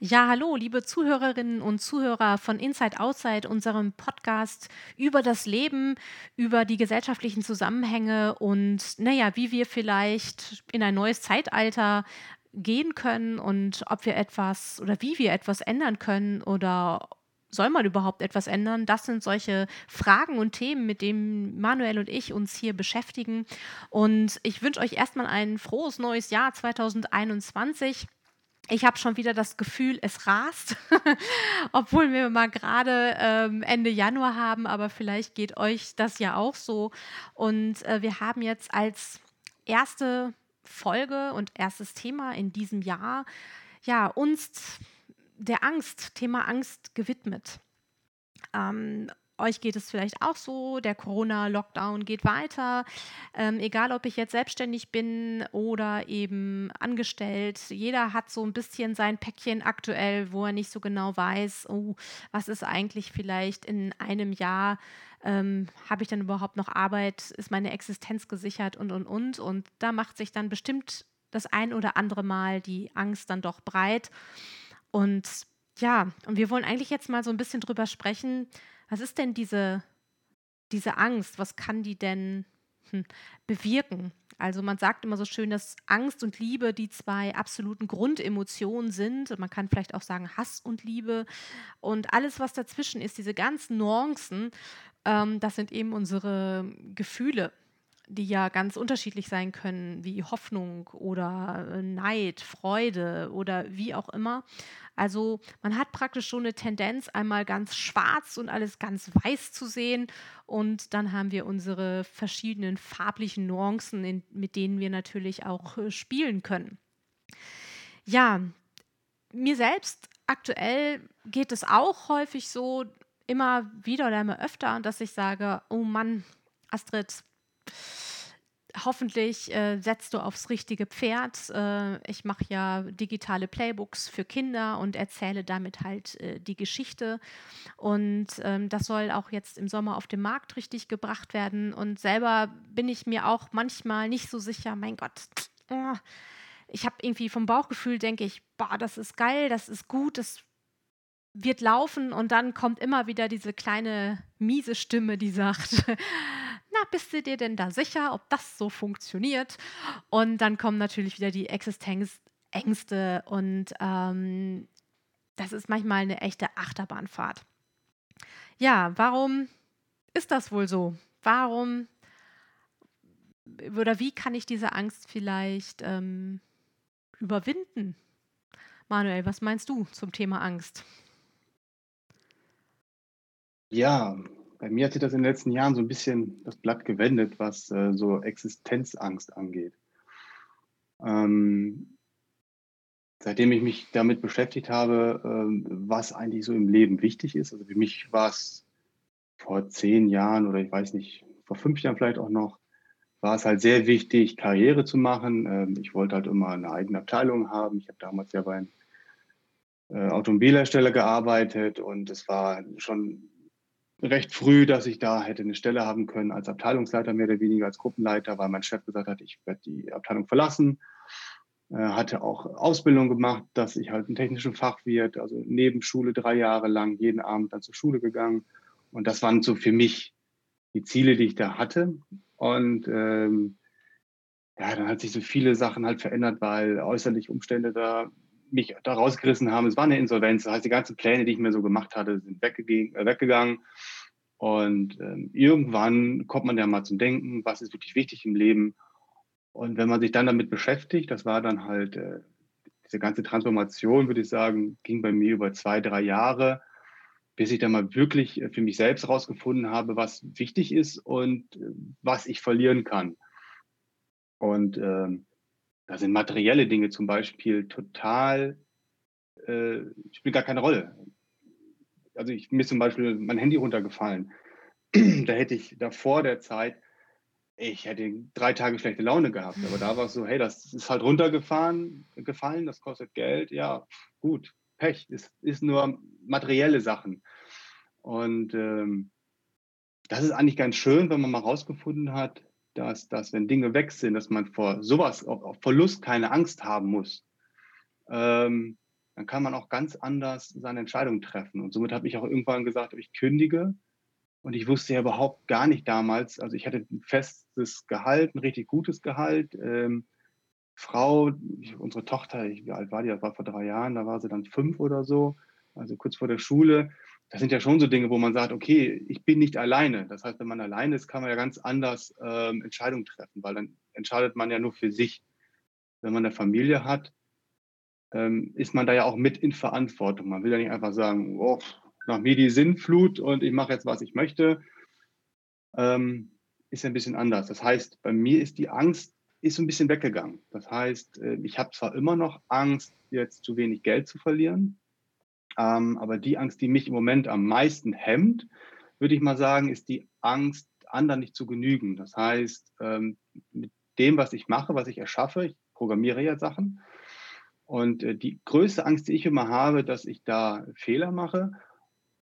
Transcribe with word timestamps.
Ja, 0.00 0.28
hallo, 0.28 0.54
liebe 0.54 0.84
Zuhörerinnen 0.84 1.60
und 1.60 1.80
Zuhörer 1.80 2.38
von 2.38 2.60
Inside 2.60 3.00
Outside, 3.00 3.48
unserem 3.48 3.90
Podcast 3.92 4.68
über 4.96 5.22
das 5.22 5.44
Leben, 5.44 5.96
über 6.36 6.64
die 6.64 6.76
gesellschaftlichen 6.76 7.42
Zusammenhänge 7.42 8.36
und 8.36 8.96
naja, 9.00 9.32
wie 9.34 9.50
wir 9.50 9.66
vielleicht 9.66 10.62
in 10.70 10.84
ein 10.84 10.94
neues 10.94 11.20
Zeitalter 11.20 12.04
gehen 12.54 12.94
können 12.94 13.40
und 13.40 13.82
ob 13.88 14.06
wir 14.06 14.16
etwas 14.16 14.80
oder 14.80 14.96
wie 15.00 15.18
wir 15.18 15.32
etwas 15.32 15.62
ändern 15.62 15.98
können 15.98 16.42
oder 16.44 17.08
soll 17.50 17.68
man 17.68 17.84
überhaupt 17.84 18.22
etwas 18.22 18.46
ändern? 18.46 18.86
Das 18.86 19.04
sind 19.04 19.24
solche 19.24 19.66
Fragen 19.88 20.38
und 20.38 20.52
Themen, 20.52 20.86
mit 20.86 21.02
denen 21.02 21.60
Manuel 21.60 21.98
und 21.98 22.08
ich 22.08 22.32
uns 22.32 22.54
hier 22.54 22.74
beschäftigen. 22.74 23.46
Und 23.90 24.38
ich 24.42 24.62
wünsche 24.62 24.80
euch 24.80 24.92
erstmal 24.92 25.26
ein 25.26 25.58
frohes 25.58 25.98
neues 25.98 26.30
Jahr 26.30 26.52
2021. 26.52 28.06
Ich 28.70 28.84
habe 28.84 28.98
schon 28.98 29.16
wieder 29.16 29.32
das 29.32 29.56
Gefühl, 29.56 29.98
es 30.02 30.26
rast, 30.26 30.76
obwohl 31.72 32.12
wir 32.12 32.28
mal 32.28 32.50
gerade 32.50 33.16
ähm, 33.18 33.62
Ende 33.62 33.88
Januar 33.88 34.36
haben, 34.36 34.66
aber 34.66 34.90
vielleicht 34.90 35.34
geht 35.34 35.56
euch 35.56 35.94
das 35.96 36.18
ja 36.18 36.36
auch 36.36 36.54
so. 36.54 36.90
Und 37.32 37.82
äh, 37.84 38.02
wir 38.02 38.20
haben 38.20 38.42
jetzt 38.42 38.74
als 38.74 39.20
erste 39.64 40.34
Folge 40.64 41.32
und 41.32 41.50
erstes 41.54 41.94
Thema 41.94 42.32
in 42.32 42.52
diesem 42.52 42.82
Jahr 42.82 43.24
ja 43.84 44.06
uns 44.06 44.78
der 45.38 45.64
Angst, 45.64 46.14
Thema 46.14 46.46
Angst 46.46 46.94
gewidmet. 46.94 47.60
Ähm, 48.52 49.10
euch 49.38 49.60
geht 49.60 49.76
es 49.76 49.90
vielleicht 49.90 50.20
auch 50.22 50.36
so, 50.36 50.80
der 50.80 50.94
Corona-Lockdown 50.94 52.04
geht 52.04 52.24
weiter. 52.24 52.84
Ähm, 53.34 53.60
egal, 53.60 53.92
ob 53.92 54.06
ich 54.06 54.16
jetzt 54.16 54.32
selbstständig 54.32 54.90
bin 54.90 55.44
oder 55.52 56.08
eben 56.08 56.70
angestellt, 56.78 57.60
jeder 57.68 58.12
hat 58.12 58.30
so 58.30 58.44
ein 58.44 58.52
bisschen 58.52 58.94
sein 58.94 59.18
Päckchen 59.18 59.62
aktuell, 59.62 60.32
wo 60.32 60.46
er 60.46 60.52
nicht 60.52 60.70
so 60.70 60.80
genau 60.80 61.16
weiß, 61.16 61.68
oh, 61.68 61.96
was 62.32 62.48
ist 62.48 62.64
eigentlich 62.64 63.12
vielleicht 63.12 63.64
in 63.64 63.94
einem 63.98 64.32
Jahr, 64.32 64.78
ähm, 65.24 65.66
habe 65.88 66.02
ich 66.02 66.08
dann 66.08 66.20
überhaupt 66.20 66.56
noch 66.56 66.68
Arbeit, 66.68 67.30
ist 67.32 67.50
meine 67.50 67.72
Existenz 67.72 68.28
gesichert 68.28 68.76
und, 68.76 68.92
und, 68.92 69.06
und. 69.06 69.38
Und 69.38 69.68
da 69.78 69.92
macht 69.92 70.16
sich 70.16 70.32
dann 70.32 70.48
bestimmt 70.48 71.06
das 71.30 71.46
ein 71.46 71.72
oder 71.72 71.96
andere 71.96 72.22
Mal 72.22 72.60
die 72.60 72.90
Angst 72.94 73.30
dann 73.30 73.42
doch 73.42 73.60
breit. 73.60 74.10
Und 74.90 75.28
ja, 75.78 76.08
und 76.26 76.36
wir 76.36 76.50
wollen 76.50 76.64
eigentlich 76.64 76.90
jetzt 76.90 77.08
mal 77.08 77.22
so 77.22 77.30
ein 77.30 77.36
bisschen 77.36 77.60
drüber 77.60 77.86
sprechen, 77.86 78.48
was 78.88 79.00
ist 79.00 79.18
denn 79.18 79.34
diese, 79.34 79.82
diese 80.72 80.96
Angst? 80.96 81.38
Was 81.38 81.56
kann 81.56 81.82
die 81.82 81.96
denn 81.96 82.44
hm, 82.90 83.04
bewirken? 83.46 84.12
Also 84.38 84.62
man 84.62 84.78
sagt 84.78 85.04
immer 85.04 85.16
so 85.16 85.24
schön, 85.24 85.50
dass 85.50 85.74
Angst 85.86 86.22
und 86.22 86.38
Liebe 86.38 86.72
die 86.72 86.88
zwei 86.88 87.34
absoluten 87.34 87.88
Grundemotionen 87.88 88.92
sind. 88.92 89.30
Und 89.30 89.40
man 89.40 89.50
kann 89.50 89.68
vielleicht 89.68 89.94
auch 89.94 90.02
sagen 90.02 90.36
Hass 90.36 90.60
und 90.60 90.84
Liebe. 90.84 91.26
Und 91.80 92.14
alles, 92.14 92.38
was 92.38 92.52
dazwischen 92.52 93.00
ist, 93.00 93.18
diese 93.18 93.34
ganzen 93.34 93.76
Nuancen, 93.76 94.50
ähm, 95.04 95.40
das 95.40 95.56
sind 95.56 95.72
eben 95.72 95.92
unsere 95.92 96.72
Gefühle 96.94 97.52
die 98.08 98.26
ja 98.26 98.48
ganz 98.48 98.76
unterschiedlich 98.76 99.28
sein 99.28 99.52
können, 99.52 100.02
wie 100.04 100.22
Hoffnung 100.22 100.88
oder 100.88 101.68
äh, 101.72 101.82
Neid, 101.82 102.40
Freude 102.40 103.30
oder 103.32 103.64
wie 103.68 103.94
auch 103.94 104.08
immer. 104.08 104.44
Also 104.96 105.40
man 105.62 105.78
hat 105.78 105.92
praktisch 105.92 106.26
schon 106.26 106.42
eine 106.42 106.54
Tendenz, 106.54 107.08
einmal 107.08 107.44
ganz 107.44 107.76
schwarz 107.76 108.36
und 108.36 108.48
alles 108.48 108.78
ganz 108.78 109.10
weiß 109.22 109.52
zu 109.52 109.66
sehen. 109.66 110.08
Und 110.46 110.92
dann 110.94 111.12
haben 111.12 111.30
wir 111.30 111.46
unsere 111.46 112.04
verschiedenen 112.04 112.76
farblichen 112.76 113.46
Nuancen, 113.46 114.04
in, 114.04 114.22
mit 114.30 114.56
denen 114.56 114.80
wir 114.80 114.90
natürlich 114.90 115.46
auch 115.46 115.78
äh, 115.78 115.90
spielen 115.90 116.42
können. 116.42 116.78
Ja, 118.04 118.40
mir 119.32 119.56
selbst 119.56 120.08
aktuell 120.26 121.00
geht 121.26 121.52
es 121.52 121.62
auch 121.64 122.08
häufig 122.08 122.48
so, 122.48 122.84
immer 123.28 123.70
wieder 123.82 124.06
oder 124.06 124.22
immer 124.22 124.40
öfter, 124.40 124.80
dass 124.80 125.00
ich 125.00 125.12
sage, 125.12 125.62
oh 125.68 125.84
Mann, 125.84 126.24
Astrid, 126.70 127.22
hoffentlich 128.84 129.54
äh, 129.54 129.78
setzt 129.80 130.14
du 130.14 130.18
aufs 130.18 130.50
richtige 130.50 130.86
Pferd. 130.86 131.50
Äh, 131.50 131.98
ich 132.10 132.24
mache 132.24 132.44
ja 132.48 132.82
digitale 132.82 133.48
Playbooks 133.48 134.08
für 134.08 134.24
Kinder 134.24 134.78
und 134.78 134.96
erzähle 134.96 135.44
damit 135.44 135.80
halt 135.80 136.20
äh, 136.20 136.38
die 136.40 136.56
Geschichte. 136.56 137.20
Und 137.76 138.26
ähm, 138.42 138.68
das 138.68 138.84
soll 138.84 139.10
auch 139.10 139.30
jetzt 139.32 139.58
im 139.58 139.68
Sommer 139.68 139.96
auf 139.96 140.06
den 140.06 140.20
Markt 140.20 140.56
richtig 140.56 140.88
gebracht 140.88 141.34
werden. 141.34 141.72
Und 141.72 141.98
selber 141.98 142.48
bin 142.70 142.88
ich 142.88 143.06
mir 143.06 143.26
auch 143.26 143.48
manchmal 143.52 144.08
nicht 144.08 144.30
so 144.30 144.38
sicher, 144.38 144.76
mein 144.76 144.96
Gott, 144.96 145.12
oh, 145.70 145.94
ich 146.68 146.84
habe 146.84 146.96
irgendwie 147.00 147.30
vom 147.30 147.46
Bauchgefühl, 147.46 147.98
denke 147.98 148.24
ich, 148.24 148.42
boah, 148.58 148.76
das 148.78 148.98
ist 148.98 149.16
geil, 149.16 149.48
das 149.48 149.68
ist 149.68 149.88
gut, 149.88 150.18
das 150.18 150.40
wird 151.32 151.62
laufen. 151.62 152.12
Und 152.12 152.32
dann 152.32 152.52
kommt 152.52 152.78
immer 152.78 153.06
wieder 153.06 153.28
diese 153.28 153.54
kleine 153.54 154.22
miese 154.38 154.74
Stimme, 154.74 155.16
die 155.16 155.30
sagt, 155.30 155.84
na, 156.78 156.88
bist 156.90 157.12
du 157.12 157.22
dir 157.22 157.36
denn 157.36 157.56
da 157.56 157.70
sicher, 157.70 158.12
ob 158.12 158.28
das 158.28 158.58
so 158.58 158.70
funktioniert? 158.70 159.58
Und 160.10 160.38
dann 160.38 160.58
kommen 160.58 160.78
natürlich 160.78 161.18
wieder 161.18 161.30
die 161.30 161.48
Existenzängste 161.48 163.22
und 163.26 163.66
ähm, 163.80 164.68
das 165.36 165.52
ist 165.52 165.68
manchmal 165.68 166.02
eine 166.02 166.20
echte 166.20 166.46
Achterbahnfahrt. 166.56 167.44
Ja, 168.58 168.92
warum 168.96 169.48
ist 170.14 170.30
das 170.30 170.50
wohl 170.50 170.68
so? 170.68 170.96
Warum 171.22 171.88
oder 173.76 173.98
wie 173.98 174.12
kann 174.12 174.34
ich 174.34 174.46
diese 174.46 174.72
Angst 174.72 175.10
vielleicht 175.10 175.82
ähm, 175.82 176.40
überwinden? 177.18 177.96
Manuel, 178.88 179.24
was 179.26 179.40
meinst 179.40 179.68
du 179.68 179.84
zum 179.92 180.12
Thema 180.12 180.40
Angst? 180.40 180.84
Ja, 183.70 184.16
bei 184.58 184.68
mir 184.68 184.86
hat 184.86 184.92
sich 184.92 185.00
das 185.00 185.12
in 185.12 185.18
den 185.18 185.30
letzten 185.30 185.52
Jahren 185.52 185.74
so 185.74 185.80
ein 185.80 185.88
bisschen 185.88 186.42
das 186.44 186.56
Blatt 186.56 186.84
gewendet, 186.84 187.38
was 187.38 187.70
äh, 187.70 187.92
so 187.92 188.22
Existenzangst 188.22 189.36
angeht. 189.36 189.74
Ähm, 191.00 191.98
seitdem 193.20 193.52
ich 193.52 193.62
mich 193.62 193.90
damit 193.92 194.20
beschäftigt 194.20 194.68
habe, 194.68 195.20
ähm, 195.24 195.64
was 195.88 196.12
eigentlich 196.12 196.44
so 196.44 196.52
im 196.52 196.68
Leben 196.68 197.02
wichtig 197.02 197.36
ist. 197.36 197.52
Also 197.52 197.64
für 197.64 197.76
mich 197.76 198.12
war 198.12 198.30
es 198.30 198.66
vor 199.36 199.68
zehn 199.68 200.08
Jahren 200.08 200.46
oder 200.46 200.58
ich 200.58 200.70
weiß 200.70 200.94
nicht, 200.94 201.24
vor 201.44 201.56
fünf 201.56 201.80
Jahren 201.80 201.96
vielleicht 201.96 202.18
auch 202.18 202.28
noch, 202.28 202.58
war 203.20 203.34
es 203.34 203.44
halt 203.44 203.60
sehr 203.60 203.86
wichtig, 203.86 204.36
Karriere 204.36 204.84
zu 204.84 204.96
machen. 204.96 205.46
Ähm, 205.46 205.74
ich 205.80 205.94
wollte 205.94 206.16
halt 206.16 206.26
immer 206.26 206.48
eine 206.48 206.70
eigene 206.70 206.98
Abteilung 206.98 207.50
haben. 207.50 207.78
Ich 207.78 207.88
habe 207.88 207.98
damals 207.98 208.32
ja 208.32 208.42
bei 208.42 208.56
einem 208.56 208.68
äh, 209.88 210.08
Automobilhersteller 210.08 210.90
gearbeitet 210.90 211.80
und 211.80 212.10
es 212.10 212.28
war 212.28 212.64
schon 212.76 213.30
recht 214.02 214.34
früh, 214.34 214.66
dass 214.66 214.86
ich 214.86 214.98
da 214.98 215.22
hätte 215.22 215.42
eine 215.42 215.54
Stelle 215.54 215.84
haben 215.84 216.06
können 216.06 216.30
als 216.30 216.48
Abteilungsleiter, 216.48 217.12
mehr 217.12 217.26
oder 217.26 217.40
weniger 217.40 217.66
als 217.66 217.78
Gruppenleiter, 217.78 218.38
weil 218.38 218.48
mein 218.48 218.62
Chef 218.62 218.84
gesagt 218.84 219.08
hat, 219.08 219.20
ich 219.20 219.38
werde 219.44 219.60
die 219.64 219.92
Abteilung 219.92 220.26
verlassen. 220.26 220.78
Er 221.70 221.96
hatte 221.96 222.22
auch 222.22 222.46
Ausbildung 222.46 223.08
gemacht, 223.08 223.44
dass 223.54 223.76
ich 223.76 223.90
halt 223.90 224.06
einen 224.06 224.16
technischen 224.16 224.54
Fachwirt, 224.54 225.18
also 225.18 225.42
neben 225.44 225.82
Schule 225.82 226.12
drei 226.12 226.34
Jahre 226.34 226.68
lang 226.68 226.96
jeden 226.98 227.20
Abend 227.20 227.52
dann 227.52 227.60
zur 227.60 227.74
Schule 227.74 228.00
gegangen. 228.00 228.44
Und 228.90 229.06
das 229.06 229.20
waren 229.22 229.42
so 229.42 229.54
für 229.54 229.72
mich 229.72 230.14
die 230.74 230.82
Ziele, 230.82 231.16
die 231.16 231.24
ich 231.24 231.34
da 231.34 231.58
hatte. 231.58 231.98
Und 232.36 232.88
ähm, 232.88 233.58
ja, 234.58 234.74
dann 234.74 234.88
hat 234.88 235.00
sich 235.00 235.12
so 235.12 235.20
viele 235.20 235.54
Sachen 235.54 235.84
halt 235.84 236.00
verändert, 236.00 236.40
weil 236.40 236.78
äußerliche 236.78 237.30
Umstände 237.30 237.72
da 237.72 238.10
mich 238.50 238.74
da 238.82 238.94
rausgerissen 238.94 239.50
haben. 239.50 239.66
Es 239.66 239.76
war 239.76 239.84
eine 239.84 239.98
Insolvenz. 239.98 240.44
Das 240.44 240.54
heißt, 240.54 240.64
die 240.64 240.70
ganzen 240.70 240.96
Pläne, 240.96 241.24
die 241.24 241.32
ich 241.32 241.38
mir 241.38 241.52
so 241.52 241.62
gemacht 241.62 241.96
hatte, 241.96 242.20
sind 242.20 242.42
äh, 242.42 243.04
weggegangen. 243.06 243.58
Und 244.38 244.98
ähm, 245.00 245.30
irgendwann 245.32 246.26
kommt 246.26 246.46
man 246.46 246.56
ja 246.56 246.66
mal 246.66 246.84
zum 246.84 246.98
Denken, 246.98 247.44
was 247.44 247.60
ist 247.60 247.72
wirklich 247.72 247.94
wichtig 247.94 248.24
im 248.24 248.36
Leben. 248.36 248.76
Und 249.52 249.76
wenn 249.76 249.88
man 249.88 250.00
sich 250.00 250.12
dann 250.12 250.26
damit 250.26 250.50
beschäftigt, 250.50 251.10
das 251.10 251.24
war 251.24 251.42
dann 251.42 251.64
halt 251.64 251.96
äh, 251.96 252.20
diese 252.86 253.00
ganze 253.00 253.22
Transformation, 253.22 254.06
würde 254.06 254.20
ich 254.20 254.28
sagen, 254.28 254.78
ging 254.84 255.02
bei 255.02 255.12
mir 255.12 255.34
über 255.34 255.52
zwei, 255.52 255.80
drei 255.80 256.00
Jahre, 256.00 256.62
bis 257.34 257.50
ich 257.50 257.58
dann 257.58 257.72
mal 257.72 257.94
wirklich 257.94 258.40
äh, 258.40 258.48
für 258.50 258.60
mich 258.60 258.76
selbst 258.76 259.02
herausgefunden 259.02 259.70
habe, 259.70 259.96
was 259.96 260.24
wichtig 260.38 260.72
ist 260.72 260.98
und 260.98 261.56
äh, 261.56 261.72
was 262.02 262.26
ich 262.26 262.40
verlieren 262.40 262.84
kann. 262.84 263.16
Und 264.38 264.78
ähm, 264.78 265.26
da 265.88 265.96
sind 265.96 266.12
materielle 266.12 266.66
Dinge 266.66 266.90
zum 266.90 267.06
Beispiel 267.06 267.66
total, 267.66 268.58
äh, 269.46 269.80
spielt 270.12 270.34
gar 270.34 270.42
keine 270.42 270.60
Rolle. 270.60 270.94
Also 272.14 272.32
ich, 272.32 272.52
mir 272.52 272.60
ist 272.60 272.68
zum 272.68 272.78
Beispiel 272.78 273.14
mein 273.14 273.38
Handy 273.38 273.56
runtergefallen. 273.56 274.32
da 274.92 275.32
hätte 275.32 275.54
ich 275.54 275.76
da 275.78 275.90
vor 275.90 276.22
der 276.22 276.40
Zeit, 276.40 276.76
ich 277.56 277.86
hätte 277.86 278.12
drei 278.34 278.52
Tage 278.52 278.78
schlechte 278.78 279.02
Laune 279.02 279.32
gehabt. 279.32 279.58
Aber 279.66 279.78
da 279.78 279.96
war 279.96 280.04
es 280.04 280.12
so, 280.12 280.26
hey, 280.26 280.38
das 280.38 280.72
ist 280.74 280.90
halt 280.90 281.02
runtergefahren, 281.02 282.06
gefallen, 282.16 282.66
das 282.66 282.80
kostet 282.80 283.14
Geld. 283.14 283.50
Ja, 283.50 283.86
gut, 284.20 284.54
Pech. 284.76 285.08
Es 285.10 285.32
ist 285.40 285.62
nur 285.62 285.98
materielle 286.24 286.82
Sachen. 286.82 287.22
Und 288.02 288.52
ähm, 288.52 289.10
das 290.08 290.22
ist 290.22 290.32
eigentlich 290.32 290.56
ganz 290.56 290.76
schön, 290.76 291.08
wenn 291.08 291.20
man 291.20 291.30
mal 291.30 291.38
rausgefunden 291.38 292.12
hat, 292.12 292.44
dass, 292.78 293.08
dass 293.08 293.32
wenn 293.32 293.48
Dinge 293.48 293.74
weg 293.74 293.90
sind, 293.92 294.14
dass 294.14 294.30
man 294.30 294.46
vor 294.46 294.82
sowas, 294.82 295.20
vor 295.20 295.54
Verlust 295.60 296.00
keine 296.00 296.30
Angst 296.30 296.62
haben 296.62 296.86
muss. 296.86 297.24
Ähm, 298.08 298.78
dann 299.16 299.26
kann 299.26 299.42
man 299.42 299.54
auch 299.54 299.68
ganz 299.68 299.96
anders 299.96 300.48
seine 300.48 300.80
Entscheidung 300.80 301.20
treffen. 301.20 301.60
Und 301.60 301.72
somit 301.72 301.90
habe 301.90 302.06
ich 302.06 302.16
auch 302.16 302.24
irgendwann 302.24 302.64
gesagt, 302.64 302.94
ich 302.94 303.12
kündige. 303.12 303.74
Und 304.42 304.52
ich 304.52 304.68
wusste 304.68 304.94
ja 304.94 305.00
überhaupt 305.00 305.48
gar 305.48 305.66
nicht 305.66 305.88
damals, 305.88 306.38
also 306.38 306.54
ich 306.54 306.66
hatte 306.66 306.86
ein 306.90 307.02
festes 307.04 307.86
Gehalt, 307.88 308.34
ein 308.34 308.38
richtig 308.38 308.68
gutes 308.68 309.02
Gehalt. 309.02 309.54
Ähm, 309.60 310.06
Frau, 310.76 311.32
ich, 311.60 311.76
unsere 311.76 312.04
Tochter, 312.04 312.46
ich, 312.46 312.64
wie 312.64 312.70
alt 312.70 312.92
war 312.92 313.02
die? 313.02 313.08
Das 313.08 313.20
war 313.20 313.34
vor 313.34 313.44
drei 313.44 313.64
Jahren, 313.64 313.96
da 313.96 314.06
war 314.06 314.20
sie 314.20 314.28
dann 314.28 314.44
fünf 314.44 314.78
oder 314.78 315.02
so, 315.02 315.36
also 315.74 315.96
kurz 315.96 316.14
vor 316.14 316.28
der 316.28 316.38
Schule. 316.38 316.90
Das 317.30 317.40
sind 317.40 317.52
ja 317.52 317.60
schon 317.60 317.78
so 317.78 317.86
Dinge, 317.86 318.08
wo 318.08 318.18
man 318.18 318.32
sagt, 318.32 318.52
okay, 318.52 319.04
ich 319.06 319.24
bin 319.24 319.38
nicht 319.38 319.56
alleine. 319.56 320.06
Das 320.06 320.24
heißt, 320.24 320.40
wenn 320.40 320.46
man 320.46 320.60
alleine 320.60 320.96
ist, 320.96 321.08
kann 321.08 321.20
man 321.20 321.30
ja 321.30 321.36
ganz 321.36 321.58
anders 321.58 322.14
ähm, 322.22 322.62
Entscheidungen 322.62 323.04
treffen, 323.04 323.42
weil 323.42 323.54
dann 323.54 323.76
entscheidet 323.92 324.34
man 324.34 324.50
ja 324.50 324.58
nur 324.58 324.72
für 324.72 324.90
sich. 324.90 325.22
Wenn 326.00 326.12
man 326.12 326.24
eine 326.24 326.34
Familie 326.34 326.84
hat, 326.84 327.12
ähm, 328.12 328.52
ist 328.54 328.72
man 328.72 328.86
da 328.86 328.92
ja 328.92 329.04
auch 329.04 329.16
mit 329.16 329.36
in 329.36 329.52
Verantwortung. 329.52 330.28
Man 330.28 330.42
will 330.42 330.52
ja 330.52 330.58
nicht 330.58 330.70
einfach 330.70 330.92
sagen, 330.92 331.38
oh, 331.40 331.58
nach 332.06 332.20
mir 332.20 332.36
die 332.36 332.50
Sinnflut 332.50 333.20
und 333.20 333.42
ich 333.42 333.52
mache 333.52 333.72
jetzt, 333.72 333.84
was 333.84 334.00
ich 334.00 334.14
möchte. 334.14 334.62
Ähm, 335.76 336.30
ist 336.70 336.84
ein 336.84 336.92
bisschen 336.92 337.16
anders. 337.16 337.48
Das 337.48 337.62
heißt, 337.62 338.00
bei 338.02 338.12
mir 338.12 338.40
ist 338.40 338.58
die 338.58 338.68
Angst 338.68 339.14
ist 339.40 339.56
so 339.56 339.62
ein 339.62 339.66
bisschen 339.66 339.88
weggegangen. 339.88 340.40
Das 340.50 340.70
heißt, 340.70 341.18
äh, 341.18 341.38
ich 341.42 341.58
habe 341.58 341.70
zwar 341.72 341.94
immer 341.94 342.16
noch 342.16 342.40
Angst, 342.48 342.94
jetzt 343.10 343.44
zu 343.44 343.56
wenig 343.56 343.82
Geld 343.82 344.08
zu 344.08 344.18
verlieren, 344.18 344.78
ähm, 345.58 345.98
aber 345.98 346.16
die 346.18 346.38
Angst, 346.38 346.60
die 346.60 346.68
mich 346.68 346.86
im 346.86 346.94
Moment 346.94 347.26
am 347.28 347.44
meisten 347.44 347.92
hemmt, 347.92 348.46
würde 349.00 349.14
ich 349.14 349.20
mal 349.20 349.36
sagen, 349.36 349.68
ist 349.68 349.88
die 349.88 350.08
Angst, 350.20 350.68
anderen 350.86 351.20
nicht 351.20 351.36
zu 351.36 351.46
genügen. 351.46 351.96
Das 351.96 352.16
heißt, 352.16 352.72
ähm, 352.80 353.18
mit 353.52 353.72
dem, 353.98 354.16
was 354.16 354.32
ich 354.32 354.48
mache, 354.48 354.74
was 354.74 354.88
ich 354.88 354.98
erschaffe, 354.98 355.44
ich 355.44 355.56
programmiere 355.74 356.22
ja 356.22 356.38
Sachen, 356.38 356.80
und 357.66 358.02
äh, 358.02 358.14
die 358.14 358.40
größte 358.44 358.86
Angst, 358.86 359.08
die 359.08 359.12
ich 359.12 359.26
immer 359.26 359.48
habe, 359.48 359.84
dass 359.84 360.06
ich 360.06 360.24
da 360.24 360.64
Fehler 360.74 361.12
mache 361.12 361.52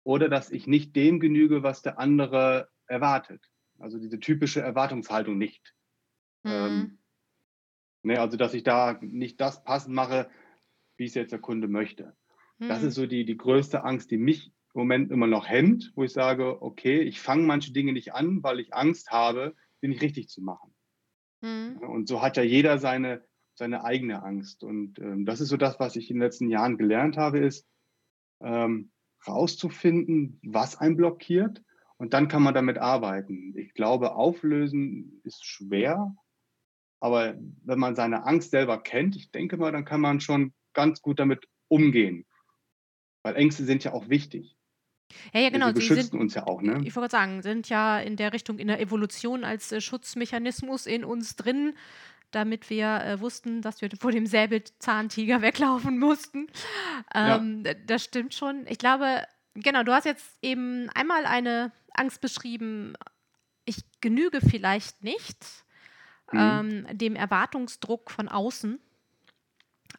oder 0.03 0.27
dass 0.27 0.51
ich 0.51 0.67
nicht 0.67 0.95
dem 0.95 1.19
genüge, 1.19 1.63
was 1.63 1.81
der 1.81 1.97
andere 1.99 2.69
erwartet. 2.87 3.49
Also 3.77 3.99
diese 3.99 4.19
typische 4.19 4.61
Erwartungshaltung 4.61 5.37
nicht. 5.37 5.73
Mhm. 6.43 6.51
Ähm, 6.51 6.97
ne, 8.03 8.19
also 8.19 8.35
dass 8.35 8.53
ich 8.53 8.63
da 8.63 8.97
nicht 9.01 9.39
das 9.39 9.63
passend 9.63 9.95
mache, 9.95 10.29
wie 10.97 11.05
es 11.05 11.13
jetzt 11.13 11.31
der 11.31 11.39
Kunde 11.39 11.69
möchte. 11.69 12.17
Das 12.67 12.83
ist 12.83 12.95
so 12.95 13.07
die, 13.07 13.25
die 13.25 13.37
größte 13.37 13.83
Angst, 13.83 14.11
die 14.11 14.17
mich 14.17 14.47
im 14.73 14.81
Moment 14.81 15.11
immer 15.11 15.27
noch 15.27 15.47
hemmt, 15.47 15.91
wo 15.95 16.03
ich 16.03 16.11
sage, 16.11 16.61
okay, 16.61 17.01
ich 17.01 17.21
fange 17.21 17.43
manche 17.43 17.71
Dinge 17.71 17.93
nicht 17.93 18.13
an, 18.13 18.43
weil 18.43 18.59
ich 18.59 18.73
Angst 18.73 19.11
habe, 19.11 19.55
sie 19.81 19.87
nicht 19.87 20.01
richtig 20.01 20.27
zu 20.27 20.41
machen. 20.41 20.73
Mhm. 21.41 21.77
Und 21.77 22.07
so 22.07 22.21
hat 22.21 22.37
ja 22.37 22.43
jeder 22.43 22.77
seine, 22.77 23.23
seine 23.55 23.83
eigene 23.83 24.23
Angst. 24.23 24.63
Und 24.63 24.99
ähm, 24.99 25.25
das 25.25 25.41
ist 25.41 25.49
so 25.49 25.57
das, 25.57 25.79
was 25.79 25.95
ich 25.95 26.09
in 26.09 26.17
den 26.17 26.23
letzten 26.23 26.49
Jahren 26.49 26.77
gelernt 26.77 27.17
habe, 27.17 27.39
ist 27.39 27.65
ähm, 28.41 28.91
rauszufinden, 29.27 30.39
was 30.43 30.77
einen 30.77 30.97
blockiert. 30.97 31.63
Und 31.97 32.13
dann 32.13 32.27
kann 32.27 32.43
man 32.43 32.53
damit 32.53 32.77
arbeiten. 32.77 33.57
Ich 33.57 33.73
glaube, 33.73 34.15
auflösen 34.15 35.21
ist 35.23 35.45
schwer. 35.45 36.15
Aber 37.01 37.37
wenn 37.63 37.79
man 37.79 37.95
seine 37.95 38.25
Angst 38.25 38.51
selber 38.51 38.81
kennt, 38.81 39.15
ich 39.15 39.31
denke 39.31 39.57
mal, 39.57 39.71
dann 39.71 39.85
kann 39.85 40.01
man 40.01 40.19
schon 40.19 40.53
ganz 40.73 41.01
gut 41.01 41.19
damit 41.19 41.47
umgehen. 41.67 42.25
Weil 43.23 43.35
Ängste 43.35 43.65
sind 43.65 43.83
ja 43.83 43.93
auch 43.93 44.09
wichtig. 44.09 44.55
Ja, 45.33 45.41
ja, 45.41 45.49
genau. 45.49 45.67
Sie 45.67 45.73
beschützen 45.73 46.11
sind, 46.11 46.19
uns 46.19 46.35
ja 46.35 46.45
auch, 46.45 46.61
ne? 46.61 46.81
Ich 46.83 46.95
wollte 46.95 47.11
sagen, 47.11 47.41
sind 47.41 47.67
ja 47.67 47.99
in 47.99 48.15
der 48.15 48.31
Richtung 48.31 48.59
in 48.59 48.67
der 48.67 48.79
Evolution 48.79 49.43
als 49.43 49.71
äh, 49.71 49.81
Schutzmechanismus 49.81 50.85
in 50.85 51.03
uns 51.03 51.35
drin 51.35 51.73
damit 52.31 52.69
wir 52.69 53.01
äh, 53.01 53.19
wussten, 53.19 53.61
dass 53.61 53.81
wir 53.81 53.89
vor 53.99 54.11
dem 54.11 54.25
Säbelzahntiger 54.25 55.41
weglaufen 55.41 55.97
mussten. 55.99 56.47
Ähm, 57.13 57.63
ja. 57.65 57.73
Das 57.85 58.03
stimmt 58.03 58.33
schon. 58.33 58.65
Ich 58.67 58.77
glaube, 58.77 59.23
genau, 59.55 59.83
du 59.83 59.93
hast 59.93 60.05
jetzt 60.05 60.37
eben 60.41 60.89
einmal 60.93 61.25
eine 61.25 61.71
Angst 61.93 62.21
beschrieben, 62.21 62.93
ich 63.65 63.83
genüge 64.01 64.39
vielleicht 64.41 65.03
nicht 65.03 65.45
mhm. 66.31 66.85
ähm, 66.89 66.97
dem 66.97 67.15
Erwartungsdruck 67.15 68.11
von 68.11 68.27
außen. 68.27 68.79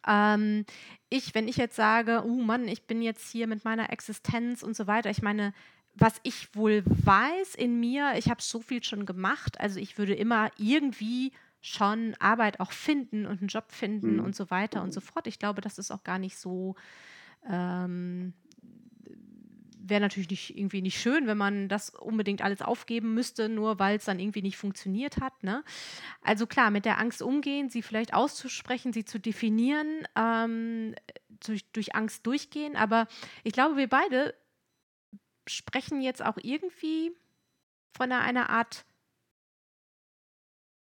Ähm, 0.07 0.65
ich, 1.09 1.35
wenn 1.35 1.47
ich 1.47 1.57
jetzt 1.57 1.75
sage, 1.75 2.23
oh 2.25 2.41
Mann, 2.41 2.67
ich 2.67 2.83
bin 2.83 3.01
jetzt 3.01 3.29
hier 3.31 3.47
mit 3.47 3.65
meiner 3.65 3.91
Existenz 3.91 4.63
und 4.63 4.75
so 4.75 4.87
weiter, 4.87 5.09
ich 5.09 5.21
meine, 5.21 5.53
was 5.93 6.15
ich 6.23 6.55
wohl 6.55 6.83
weiß 6.85 7.55
in 7.55 7.79
mir, 7.79 8.13
ich 8.17 8.29
habe 8.29 8.41
so 8.41 8.61
viel 8.61 8.83
schon 8.83 9.05
gemacht, 9.05 9.59
also 9.59 9.79
ich 9.79 9.97
würde 9.97 10.13
immer 10.13 10.49
irgendwie 10.57 11.31
schon 11.59 12.15
Arbeit 12.19 12.59
auch 12.59 12.71
finden 12.71 13.25
und 13.25 13.39
einen 13.39 13.47
Job 13.47 13.71
finden 13.71 14.15
mhm. 14.15 14.23
und 14.23 14.35
so 14.35 14.49
weiter 14.49 14.81
und 14.81 14.93
so 14.93 14.99
fort. 14.99 15.27
Ich 15.27 15.37
glaube, 15.37 15.61
das 15.61 15.77
ist 15.77 15.91
auch 15.91 16.03
gar 16.03 16.17
nicht 16.17 16.37
so. 16.37 16.75
Ähm, 17.47 18.33
Wäre 19.91 20.01
natürlich 20.01 20.29
nicht, 20.29 20.57
irgendwie 20.57 20.81
nicht 20.81 20.99
schön, 20.99 21.27
wenn 21.27 21.37
man 21.37 21.67
das 21.67 21.89
unbedingt 21.89 22.41
alles 22.41 22.61
aufgeben 22.61 23.13
müsste, 23.13 23.49
nur 23.49 23.77
weil 23.77 23.97
es 23.97 24.05
dann 24.05 24.19
irgendwie 24.19 24.41
nicht 24.41 24.57
funktioniert 24.57 25.19
hat. 25.19 25.43
Ne? 25.43 25.63
Also 26.21 26.47
klar, 26.47 26.71
mit 26.71 26.85
der 26.85 26.97
Angst 26.97 27.21
umgehen, 27.21 27.69
sie 27.69 27.81
vielleicht 27.81 28.13
auszusprechen, 28.13 28.93
sie 28.93 29.03
zu 29.03 29.19
definieren, 29.19 30.07
ähm, 30.15 30.95
durch, 31.45 31.69
durch 31.73 31.93
Angst 31.93 32.25
durchgehen. 32.25 32.77
Aber 32.77 33.07
ich 33.43 33.51
glaube, 33.51 33.75
wir 33.75 33.89
beide 33.89 34.33
sprechen 35.45 36.01
jetzt 36.01 36.23
auch 36.23 36.37
irgendwie 36.41 37.11
von 37.91 38.11
einer, 38.11 38.21
einer 38.21 38.49
Art 38.49 38.85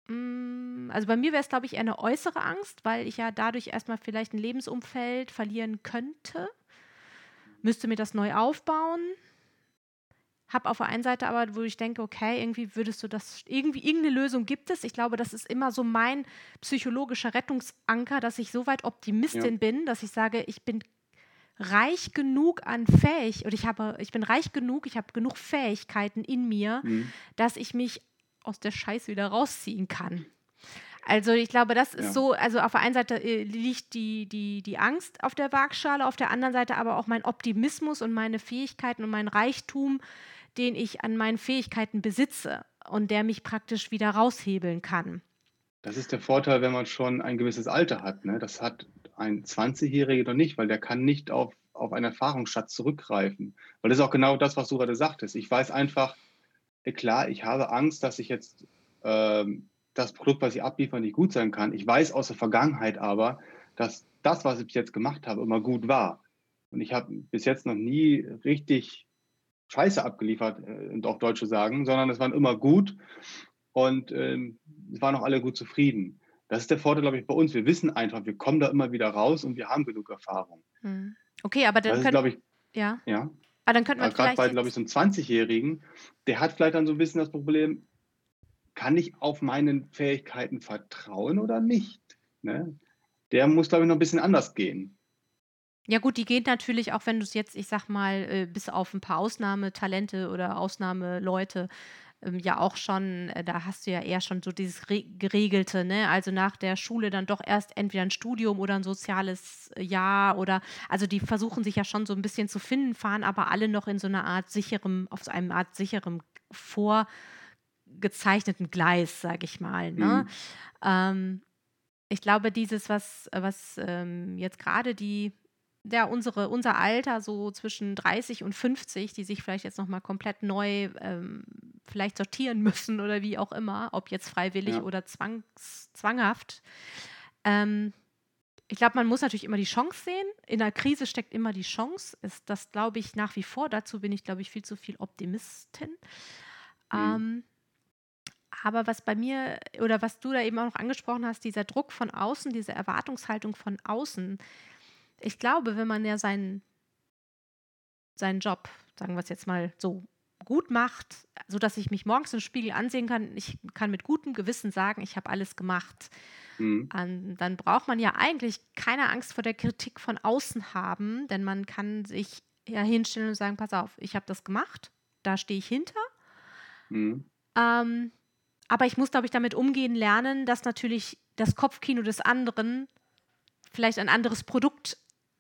Mm, 0.07 0.89
also 0.91 1.07
bei 1.07 1.17
mir 1.17 1.31
wäre 1.31 1.41
es, 1.41 1.49
glaube 1.49 1.65
ich, 1.65 1.73
eher 1.73 1.81
eine 1.81 1.99
äußere 1.99 2.41
Angst, 2.41 2.85
weil 2.85 3.07
ich 3.07 3.17
ja 3.17 3.31
dadurch 3.31 3.67
erstmal 3.67 3.97
vielleicht 3.97 4.33
ein 4.33 4.39
Lebensumfeld 4.39 5.31
verlieren 5.31 5.83
könnte. 5.83 6.49
Müsste 7.67 7.89
mir 7.89 7.97
das 7.97 8.13
neu 8.13 8.33
aufbauen. 8.33 9.01
Hab 10.47 10.65
auf 10.65 10.77
der 10.77 10.85
einen 10.85 11.03
Seite 11.03 11.27
aber, 11.27 11.53
wo 11.53 11.63
ich 11.63 11.75
denke, 11.75 12.01
okay, 12.01 12.39
irgendwie 12.39 12.77
würdest 12.77 13.03
du 13.03 13.09
das, 13.09 13.43
irgendwie 13.45 13.85
irgendeine 13.85 14.15
Lösung 14.15 14.45
gibt 14.45 14.69
es. 14.69 14.85
Ich 14.85 14.93
glaube, 14.93 15.17
das 15.17 15.33
ist 15.33 15.49
immer 15.49 15.73
so 15.73 15.83
mein 15.83 16.25
psychologischer 16.61 17.33
Rettungsanker, 17.33 18.21
dass 18.21 18.39
ich 18.39 18.53
so 18.53 18.67
weit 18.67 18.85
Optimistin 18.85 19.55
ja. 19.55 19.57
bin, 19.57 19.85
dass 19.85 20.01
ich 20.01 20.11
sage, 20.11 20.43
ich 20.43 20.61
bin 20.61 20.81
reich 21.59 22.13
genug 22.13 22.65
an 22.65 22.87
fähig 22.87 23.45
oder 23.45 23.53
ich 23.53 23.65
habe, 23.65 23.97
ich 23.99 24.13
bin 24.13 24.23
reich 24.23 24.53
genug, 24.53 24.87
ich 24.87 24.95
habe 24.95 25.11
genug 25.11 25.37
Fähigkeiten 25.37 26.23
in 26.23 26.47
mir, 26.47 26.79
mhm. 26.85 27.11
dass 27.35 27.57
ich 27.57 27.73
mich 27.73 28.01
aus 28.43 28.61
der 28.61 28.71
Scheiße 28.71 29.11
wieder 29.11 29.27
rausziehen 29.27 29.89
kann. 29.89 30.25
Also 31.09 31.31
ich 31.31 31.48
glaube, 31.48 31.74
das 31.74 31.94
ist 31.94 32.07
ja. 32.07 32.12
so, 32.12 32.33
also 32.33 32.59
auf 32.59 32.74
der 32.74 32.81
einen 32.81 32.94
Seite 32.94 33.15
äh, 33.15 33.44
liegt 33.44 33.94
die, 33.94 34.25
die, 34.25 34.62
die 34.62 34.77
Angst 34.77 35.24
auf 35.24 35.36
der 35.36 35.54
Waagschale, 35.54 36.06
auf 36.06 36.18
der 36.18 36.31
anderen 36.31 36.54
Seite 36.54 36.75
aber 36.75 36.97
auch 36.97 37.07
mein 37.07 37.23
Optimismus 37.23 38.02
und 38.02 38.11
meine 38.11 38.40
Fähigkeiten 38.40 39.06
und 39.06 39.09
mein 39.09 39.30
Reichtum, 39.30 40.02
den 40.57 40.76
ich 40.76 41.06
an 41.06 41.16
meinen 41.16 41.37
Fähigkeiten 41.37 42.02
besitze 42.02 42.66
und 42.90 43.09
der 43.09 43.23
mich 43.23 43.44
praktisch 43.44 43.90
wieder 43.90 44.09
raushebeln 44.09 44.81
kann. 44.81 45.21
Das 45.81 45.95
ist 45.95 46.11
der 46.11 46.19
Vorteil, 46.19 46.61
wenn 46.61 46.73
man 46.73 46.85
schon 46.85 47.21
ein 47.21 47.37
gewisses 47.37 47.68
Alter 47.68 48.04
hat. 48.04 48.26
Ne? 48.26 48.37
Das 48.37 48.61
hat 48.61 48.85
ein 49.16 49.45
20-Jähriger 49.45 50.26
noch 50.26 50.33
nicht, 50.33 50.57
weil 50.57 50.68
der 50.68 50.78
kann 50.78 51.06
nicht 51.06 51.31
auf, 51.31 51.54
auf 51.71 51.94
einen 51.94 52.04
Erfahrungsschatz 52.04 52.73
zurückgreifen. 52.73 53.56
Weil 53.81 53.90
das 53.90 53.99
ist 53.99 54.04
auch 54.04 54.11
genau 54.11 54.35
das, 54.35 54.57
was 54.57 54.68
du 54.68 54.78
gerade 54.78 54.95
sagtest. 54.97 55.37
Ich 55.37 55.49
weiß 55.49 55.71
einfach, 55.71 56.18
klar, 56.95 57.30
ich 57.30 57.45
habe 57.45 57.71
Angst, 57.71 58.04
dass 58.04 58.19
ich 58.19 58.28
jetzt 58.28 58.68
ähm, 59.06 59.69
das 59.97 60.13
Produkt, 60.13 60.42
was 60.42 60.56
ich 60.56 60.63
abliefere, 60.63 61.01
nicht 61.01 61.13
gut 61.13 61.33
sein 61.33 61.51
kann. 61.51 61.73
Ich 61.73 61.85
weiß 61.85 62.11
aus 62.11 62.27
der 62.27 62.35
Vergangenheit 62.35 62.97
aber, 62.97 63.39
dass 63.75 64.07
das, 64.21 64.45
was 64.45 64.59
ich 64.59 64.68
bis 64.68 64.75
jetzt 64.75 64.94
gemacht 64.94 65.27
habe, 65.27 65.42
immer 65.42 65.61
gut 65.61 65.87
war. 65.87 66.23
Und 66.71 66.81
ich 66.81 66.94
habe 66.94 67.11
bis 67.31 67.45
jetzt 67.45 67.66
noch 67.66 67.75
nie 67.75 68.19
richtig 68.44 69.07
Scheiße 69.69 70.04
abgeliefert, 70.04 70.61
äh, 70.68 71.01
auf 71.04 71.19
Deutsche 71.19 71.45
sagen, 71.45 71.85
sondern 71.85 72.09
es 72.09 72.19
waren 72.19 72.33
immer 72.33 72.57
gut 72.57 72.95
und 73.73 74.11
ähm, 74.11 74.59
es 74.94 75.01
waren 75.01 75.16
auch 75.16 75.23
alle 75.23 75.42
gut 75.42 75.57
zufrieden. 75.57 76.19
Das 76.47 76.61
ist 76.61 76.71
der 76.71 76.80
Vorteil, 76.80 77.01
glaube 77.01 77.19
ich, 77.19 77.27
bei 77.27 77.33
uns. 77.33 77.54
Wir 77.54 77.66
wissen 77.66 77.89
einfach, 77.89 78.25
wir 78.25 78.37
kommen 78.37 78.59
da 78.59 78.68
immer 78.68 78.92
wieder 78.92 79.09
raus 79.09 79.44
und 79.44 79.57
wir 79.57 79.68
haben 79.68 79.85
genug 79.85 80.09
Erfahrung. 80.09 80.63
Hm. 80.81 81.16
Okay, 81.44 81.66
aber 81.66 81.81
dann 81.81 82.01
das 82.01 82.04
können, 82.04 82.25
ich, 82.25 82.39
ja. 82.73 83.01
ja. 83.06 83.30
Aber 83.66 83.73
dann 83.73 83.83
könnte 83.83 84.01
man 84.01 84.13
Gerade 84.13 84.35
bei, 84.35 84.47
glaube 84.47 84.69
ich, 84.69 84.73
so 84.73 84.80
einem 84.80 84.87
20-Jährigen, 84.87 85.83
der 86.25 86.39
hat 86.39 86.54
vielleicht 86.54 86.75
dann 86.75 86.87
so 86.87 86.94
ein 86.94 86.97
bisschen 86.97 87.19
das 87.19 87.31
Problem, 87.31 87.86
kann 88.77 88.95
ich 88.95 89.19
auf 89.19 89.41
meinen 89.41 89.89
Fähigkeiten 89.89 90.61
vertrauen 90.61 91.39
oder 91.39 91.59
nicht? 91.59 91.99
Ne? 92.43 92.77
Der 93.31 93.47
muss, 93.47 93.69
glaube 93.69 93.83
ich, 93.83 93.87
noch 93.87 93.95
ein 93.95 93.99
bisschen 93.99 94.19
anders 94.19 94.53
gehen. 94.53 94.97
Ja 95.87 95.97
gut, 95.97 96.17
die 96.17 96.25
geht 96.25 96.45
natürlich 96.45 96.93
auch, 96.93 97.05
wenn 97.05 97.17
du 97.17 97.23
es 97.23 97.33
jetzt, 97.33 97.55
ich 97.55 97.65
sag 97.67 97.89
mal, 97.89 98.27
äh, 98.29 98.45
bis 98.45 98.69
auf 98.69 98.93
ein 98.93 99.01
paar 99.01 99.17
Ausnahmetalente 99.17 100.29
oder 100.29 100.57
Ausnahmeleute 100.59 101.69
ähm, 102.21 102.37
ja 102.37 102.59
auch 102.59 102.77
schon, 102.77 103.29
äh, 103.29 103.43
da 103.43 103.65
hast 103.65 103.87
du 103.87 103.91
ja 103.91 104.01
eher 104.01 104.21
schon 104.21 104.43
so 104.43 104.51
dieses 104.51 104.89
Re 104.91 105.03
Geregelte, 105.03 105.83
ne? 105.83 106.09
Also 106.09 106.29
nach 106.29 106.55
der 106.55 106.75
Schule 106.75 107.09
dann 107.09 107.25
doch 107.25 107.41
erst 107.43 107.75
entweder 107.77 108.03
ein 108.03 108.11
Studium 108.11 108.59
oder 108.59 108.75
ein 108.75 108.83
soziales 108.83 109.71
Jahr 109.77 110.37
oder, 110.37 110.61
also 110.87 111.07
die 111.07 111.19
versuchen 111.19 111.63
sich 111.63 111.77
ja 111.77 111.83
schon 111.83 112.05
so 112.05 112.13
ein 112.13 112.21
bisschen 112.21 112.47
zu 112.47 112.59
finden, 112.59 112.93
fahren 112.93 113.23
aber 113.23 113.49
alle 113.49 113.69
noch 113.69 113.87
in 113.87 113.97
so 113.97 114.07
einer 114.07 114.25
Art 114.25 114.51
sicherem, 114.51 115.07
auf 115.09 115.23
so 115.23 115.31
einem 115.31 115.51
Art 115.51 115.75
sicherem 115.75 116.21
vorgezeichneten 117.97 118.69
Gleis, 118.69 119.21
sag 119.21 119.44
ich 119.44 119.59
mal, 119.59 119.91
ne? 119.91 120.23
Mhm. 120.23 120.29
Ähm, 120.83 121.41
ich 122.09 122.21
glaube, 122.21 122.51
dieses, 122.51 122.87
was, 122.87 123.29
was 123.33 123.75
ähm, 123.77 124.37
jetzt 124.37 124.59
gerade 124.59 124.95
die 124.95 125.33
ja, 125.89 126.03
unsere, 126.03 126.49
unser 126.49 126.77
Alter, 126.77 127.21
so 127.21 127.49
zwischen 127.51 127.95
30 127.95 128.44
und 128.44 128.53
50, 128.53 129.13
die 129.13 129.23
sich 129.23 129.41
vielleicht 129.41 129.63
jetzt 129.63 129.77
nochmal 129.77 130.01
komplett 130.01 130.44
neu 130.44 130.89
ähm, 130.99 131.45
vielleicht 131.87 132.17
sortieren 132.17 132.61
müssen 132.61 132.99
oder 132.99 133.21
wie 133.21 133.37
auch 133.37 133.53
immer, 133.53 133.89
ob 133.94 134.11
jetzt 134.11 134.29
freiwillig 134.29 134.75
ja. 134.75 134.81
oder 134.81 135.06
zwangs, 135.06 135.89
zwanghaft. 135.94 136.61
Ähm, 137.45 137.94
ich 138.67 138.77
glaube, 138.77 138.95
man 138.95 139.07
muss 139.07 139.21
natürlich 139.21 139.45
immer 139.45 139.56
die 139.56 139.63
Chance 139.63 140.03
sehen. 140.03 140.27
In 140.45 140.59
der 140.59 140.73
Krise 140.73 141.06
steckt 141.06 141.33
immer 141.33 141.53
die 141.53 141.61
Chance. 141.61 142.17
Ist 142.21 142.49
das, 142.49 142.69
glaube 142.73 142.99
ich, 142.99 143.15
nach 143.15 143.37
wie 143.37 143.44
vor. 143.44 143.69
Dazu 143.69 144.01
bin 144.01 144.11
ich, 144.11 144.25
glaube 144.25 144.41
ich, 144.41 144.51
viel 144.51 144.65
zu 144.65 144.75
viel 144.75 144.97
Optimistin. 144.97 145.89
Mhm. 146.91 147.44
Ähm, 148.57 148.68
aber 148.68 148.87
was 148.87 149.02
bei 149.02 149.16
mir 149.16 149.59
oder 149.80 150.02
was 150.02 150.19
du 150.19 150.33
da 150.33 150.42
eben 150.42 150.59
auch 150.59 150.66
noch 150.66 150.76
angesprochen 150.76 151.26
hast, 151.26 151.44
dieser 151.44 151.64
Druck 151.64 151.92
von 151.92 152.09
außen, 152.09 152.52
diese 152.52 152.71
Erwartungshaltung 152.71 153.56
von 153.56 153.78
außen. 153.83 154.37
Ich 155.19 155.40
glaube, 155.40 155.78
wenn 155.78 155.87
man 155.87 156.06
ja 156.06 156.18
seinen, 156.18 156.61
seinen 158.16 158.40
Job, 158.40 158.69
sagen 158.97 159.16
wir 159.16 159.19
es 159.19 159.30
jetzt 159.30 159.47
mal 159.47 159.73
so, 159.78 160.04
gut 160.45 160.69
macht, 160.69 161.28
sodass 161.47 161.78
ich 161.78 161.90
mich 161.90 162.06
morgens 162.06 162.33
im 162.33 162.40
Spiegel 162.40 162.71
ansehen 162.71 163.07
kann, 163.07 163.35
ich 163.35 163.57
kann 163.73 163.92
mit 163.92 164.04
gutem 164.04 164.33
Gewissen 164.33 164.71
sagen, 164.71 165.02
ich 165.02 165.16
habe 165.16 165.30
alles 165.30 165.56
gemacht. 165.56 166.09
Mhm. 166.57 166.87
An, 166.92 167.35
dann 167.37 167.57
braucht 167.57 167.87
man 167.87 167.99
ja 167.99 168.16
eigentlich 168.16 168.61
keine 168.76 169.09
Angst 169.09 169.33
vor 169.33 169.44
der 169.44 169.54
Kritik 169.54 169.99
von 169.99 170.18
außen 170.18 170.73
haben, 170.73 171.28
denn 171.28 171.44
man 171.44 171.66
kann 171.66 172.06
sich 172.06 172.44
ja 172.68 172.81
hinstellen 172.81 173.30
und 173.30 173.35
sagen, 173.35 173.57
pass 173.57 173.73
auf, 173.73 173.92
ich 173.97 174.16
habe 174.16 174.26
das 174.26 174.44
gemacht, 174.44 174.92
da 175.23 175.37
stehe 175.37 175.59
ich 175.59 175.68
hinter. 175.68 175.99
Mhm. 176.90 177.26
Ähm, 177.56 178.11
aber 178.68 178.86
ich 178.86 178.97
muss, 178.97 179.12
glaube 179.12 179.26
ich, 179.26 179.31
damit 179.31 179.56
umgehen 179.56 179.95
lernen, 179.95 180.45
dass 180.45 180.64
natürlich 180.64 181.18
das 181.36 181.56
Kopfkino 181.56 182.02
des 182.02 182.21
anderen 182.21 182.88
vielleicht 183.71 184.00
ein 184.00 184.09
anderes 184.09 184.44
Produkt 184.44 184.97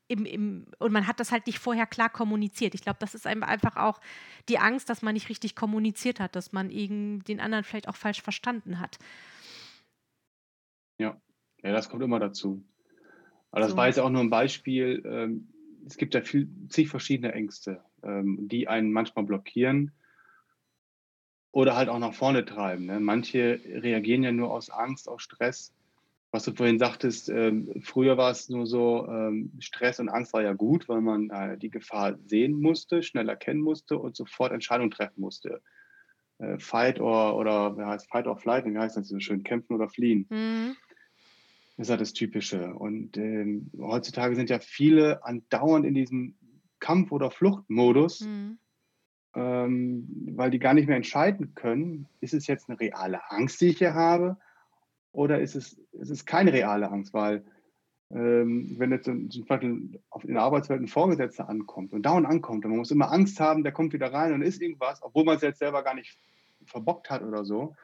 im, 0.07 0.25
im, 0.25 0.67
und 0.79 0.93
man 0.93 1.05
hat 1.05 1.19
das 1.19 1.31
halt 1.31 1.47
nicht 1.47 1.59
vorher 1.59 1.85
klar 1.85 2.09
kommuniziert. 2.09 2.73
Ich 2.75 2.81
glaube, 2.81 2.99
das 2.99 3.13
ist 3.13 3.27
einfach 3.27 3.75
auch 3.75 3.99
die 4.47 4.57
Angst, 4.57 4.89
dass 4.89 5.01
man 5.01 5.13
nicht 5.13 5.27
richtig 5.27 5.55
kommuniziert 5.55 6.19
hat, 6.21 6.35
dass 6.35 6.53
man 6.53 6.69
den 6.69 7.39
anderen 7.41 7.65
vielleicht 7.65 7.89
auch 7.89 7.95
falsch 7.95 8.21
verstanden 8.21 8.79
hat. 8.79 8.99
Ja, 10.97 11.19
ja, 11.61 11.71
das 11.73 11.89
kommt 11.89 12.03
immer 12.03 12.19
dazu. 12.19 12.63
Aber 13.51 13.61
das 13.61 13.71
so. 13.71 13.77
war 13.77 13.87
jetzt 13.87 13.99
auch 13.99 14.09
nur 14.09 14.21
ein 14.21 14.29
Beispiel. 14.29 15.03
Ähm, 15.05 15.49
es 15.85 15.97
gibt 15.97 16.13
ja 16.13 16.21
viel, 16.21 16.49
zig 16.69 16.87
verschiedene 16.87 17.33
Ängste, 17.33 17.83
ähm, 18.03 18.47
die 18.47 18.67
einen 18.67 18.91
manchmal 18.91 19.25
blockieren 19.25 19.91
oder 21.57 21.75
halt 21.75 21.89
auch 21.89 21.97
nach 21.97 22.13
vorne 22.13 22.45
treiben. 22.45 22.85
Ne? 22.85 22.99
Manche 22.99 23.59
reagieren 23.65 24.21
ja 24.21 24.31
nur 24.31 24.51
aus 24.51 24.69
Angst, 24.69 25.09
aus 25.09 25.23
Stress. 25.23 25.73
Was 26.29 26.43
du 26.43 26.53
vorhin 26.53 26.77
sagtest, 26.77 27.29
ähm, 27.29 27.81
früher 27.81 28.15
war 28.15 28.29
es 28.29 28.47
nur 28.47 28.67
so, 28.67 29.07
ähm, 29.07 29.51
Stress 29.57 29.99
und 29.99 30.07
Angst 30.07 30.33
war 30.33 30.43
ja 30.43 30.53
gut, 30.53 30.87
weil 30.87 31.01
man 31.01 31.31
äh, 31.31 31.57
die 31.57 31.71
Gefahr 31.71 32.15
sehen 32.27 32.61
musste, 32.61 33.01
schnell 33.01 33.27
erkennen 33.27 33.61
musste 33.61 33.97
und 33.97 34.15
sofort 34.15 34.51
Entscheidungen 34.51 34.91
treffen 34.91 35.19
musste. 35.19 35.63
Äh, 36.37 36.59
fight 36.59 36.99
or, 36.99 37.35
oder 37.35 37.75
wie 37.75 37.85
heißt 37.85 38.07
Fight 38.07 38.27
or 38.27 38.37
Flight, 38.37 38.65
wie 38.65 38.77
heißt 38.77 38.95
das 38.95 39.07
so 39.07 39.19
schön, 39.19 39.41
kämpfen 39.41 39.73
oder 39.73 39.89
fliehen. 39.89 40.27
Mhm. 40.29 40.75
Das 41.77 41.87
ist 41.87 41.89
ja 41.89 41.97
das 41.97 42.13
Typische. 42.13 42.75
Und 42.75 43.17
ähm, 43.17 43.71
heutzutage 43.79 44.35
sind 44.35 44.51
ja 44.51 44.59
viele 44.59 45.25
andauernd 45.25 45.87
in 45.87 45.95
diesem 45.95 46.35
Kampf- 46.79 47.11
oder 47.11 47.31
Fluchtmodus. 47.31 48.21
Mhm 48.21 48.59
weil 49.39 50.51
die 50.51 50.59
gar 50.59 50.73
nicht 50.73 50.87
mehr 50.87 50.97
entscheiden 50.97 51.53
können, 51.53 52.07
ist 52.21 52.33
es 52.33 52.47
jetzt 52.47 52.69
eine 52.69 52.79
reale 52.79 53.29
Angst, 53.29 53.61
die 53.61 53.69
ich 53.69 53.77
hier 53.77 53.93
habe, 53.93 54.37
oder 55.11 55.39
ist 55.39 55.55
es, 55.55 55.79
es 55.99 56.25
keine 56.25 56.53
reale 56.53 56.89
Angst, 56.89 57.13
weil 57.13 57.45
ähm, 58.09 58.75
wenn 58.77 58.91
jetzt 58.91 59.05
zum 59.05 59.27
Beispiel 59.47 59.99
in 60.23 60.33
der 60.33 60.41
Arbeitswelt 60.41 60.81
ein 60.81 60.87
Vorgesetzter 60.87 61.49
ankommt 61.49 61.91
und 61.91 62.03
dauernd 62.03 62.25
ankommt 62.25 62.63
und 62.63 62.71
man 62.71 62.79
muss 62.79 62.91
immer 62.91 63.11
Angst 63.11 63.39
haben, 63.39 63.63
der 63.63 63.73
kommt 63.73 63.93
wieder 63.93 64.13
rein 64.13 64.33
und 64.33 64.41
ist 64.41 64.61
irgendwas, 64.61 65.01
obwohl 65.01 65.25
man 65.25 65.35
es 65.35 65.41
jetzt 65.41 65.59
selber 65.59 65.83
gar 65.83 65.95
nicht 65.95 66.17
verbockt 66.65 67.09
hat 67.09 67.21
oder 67.21 67.43
so, 67.43 67.75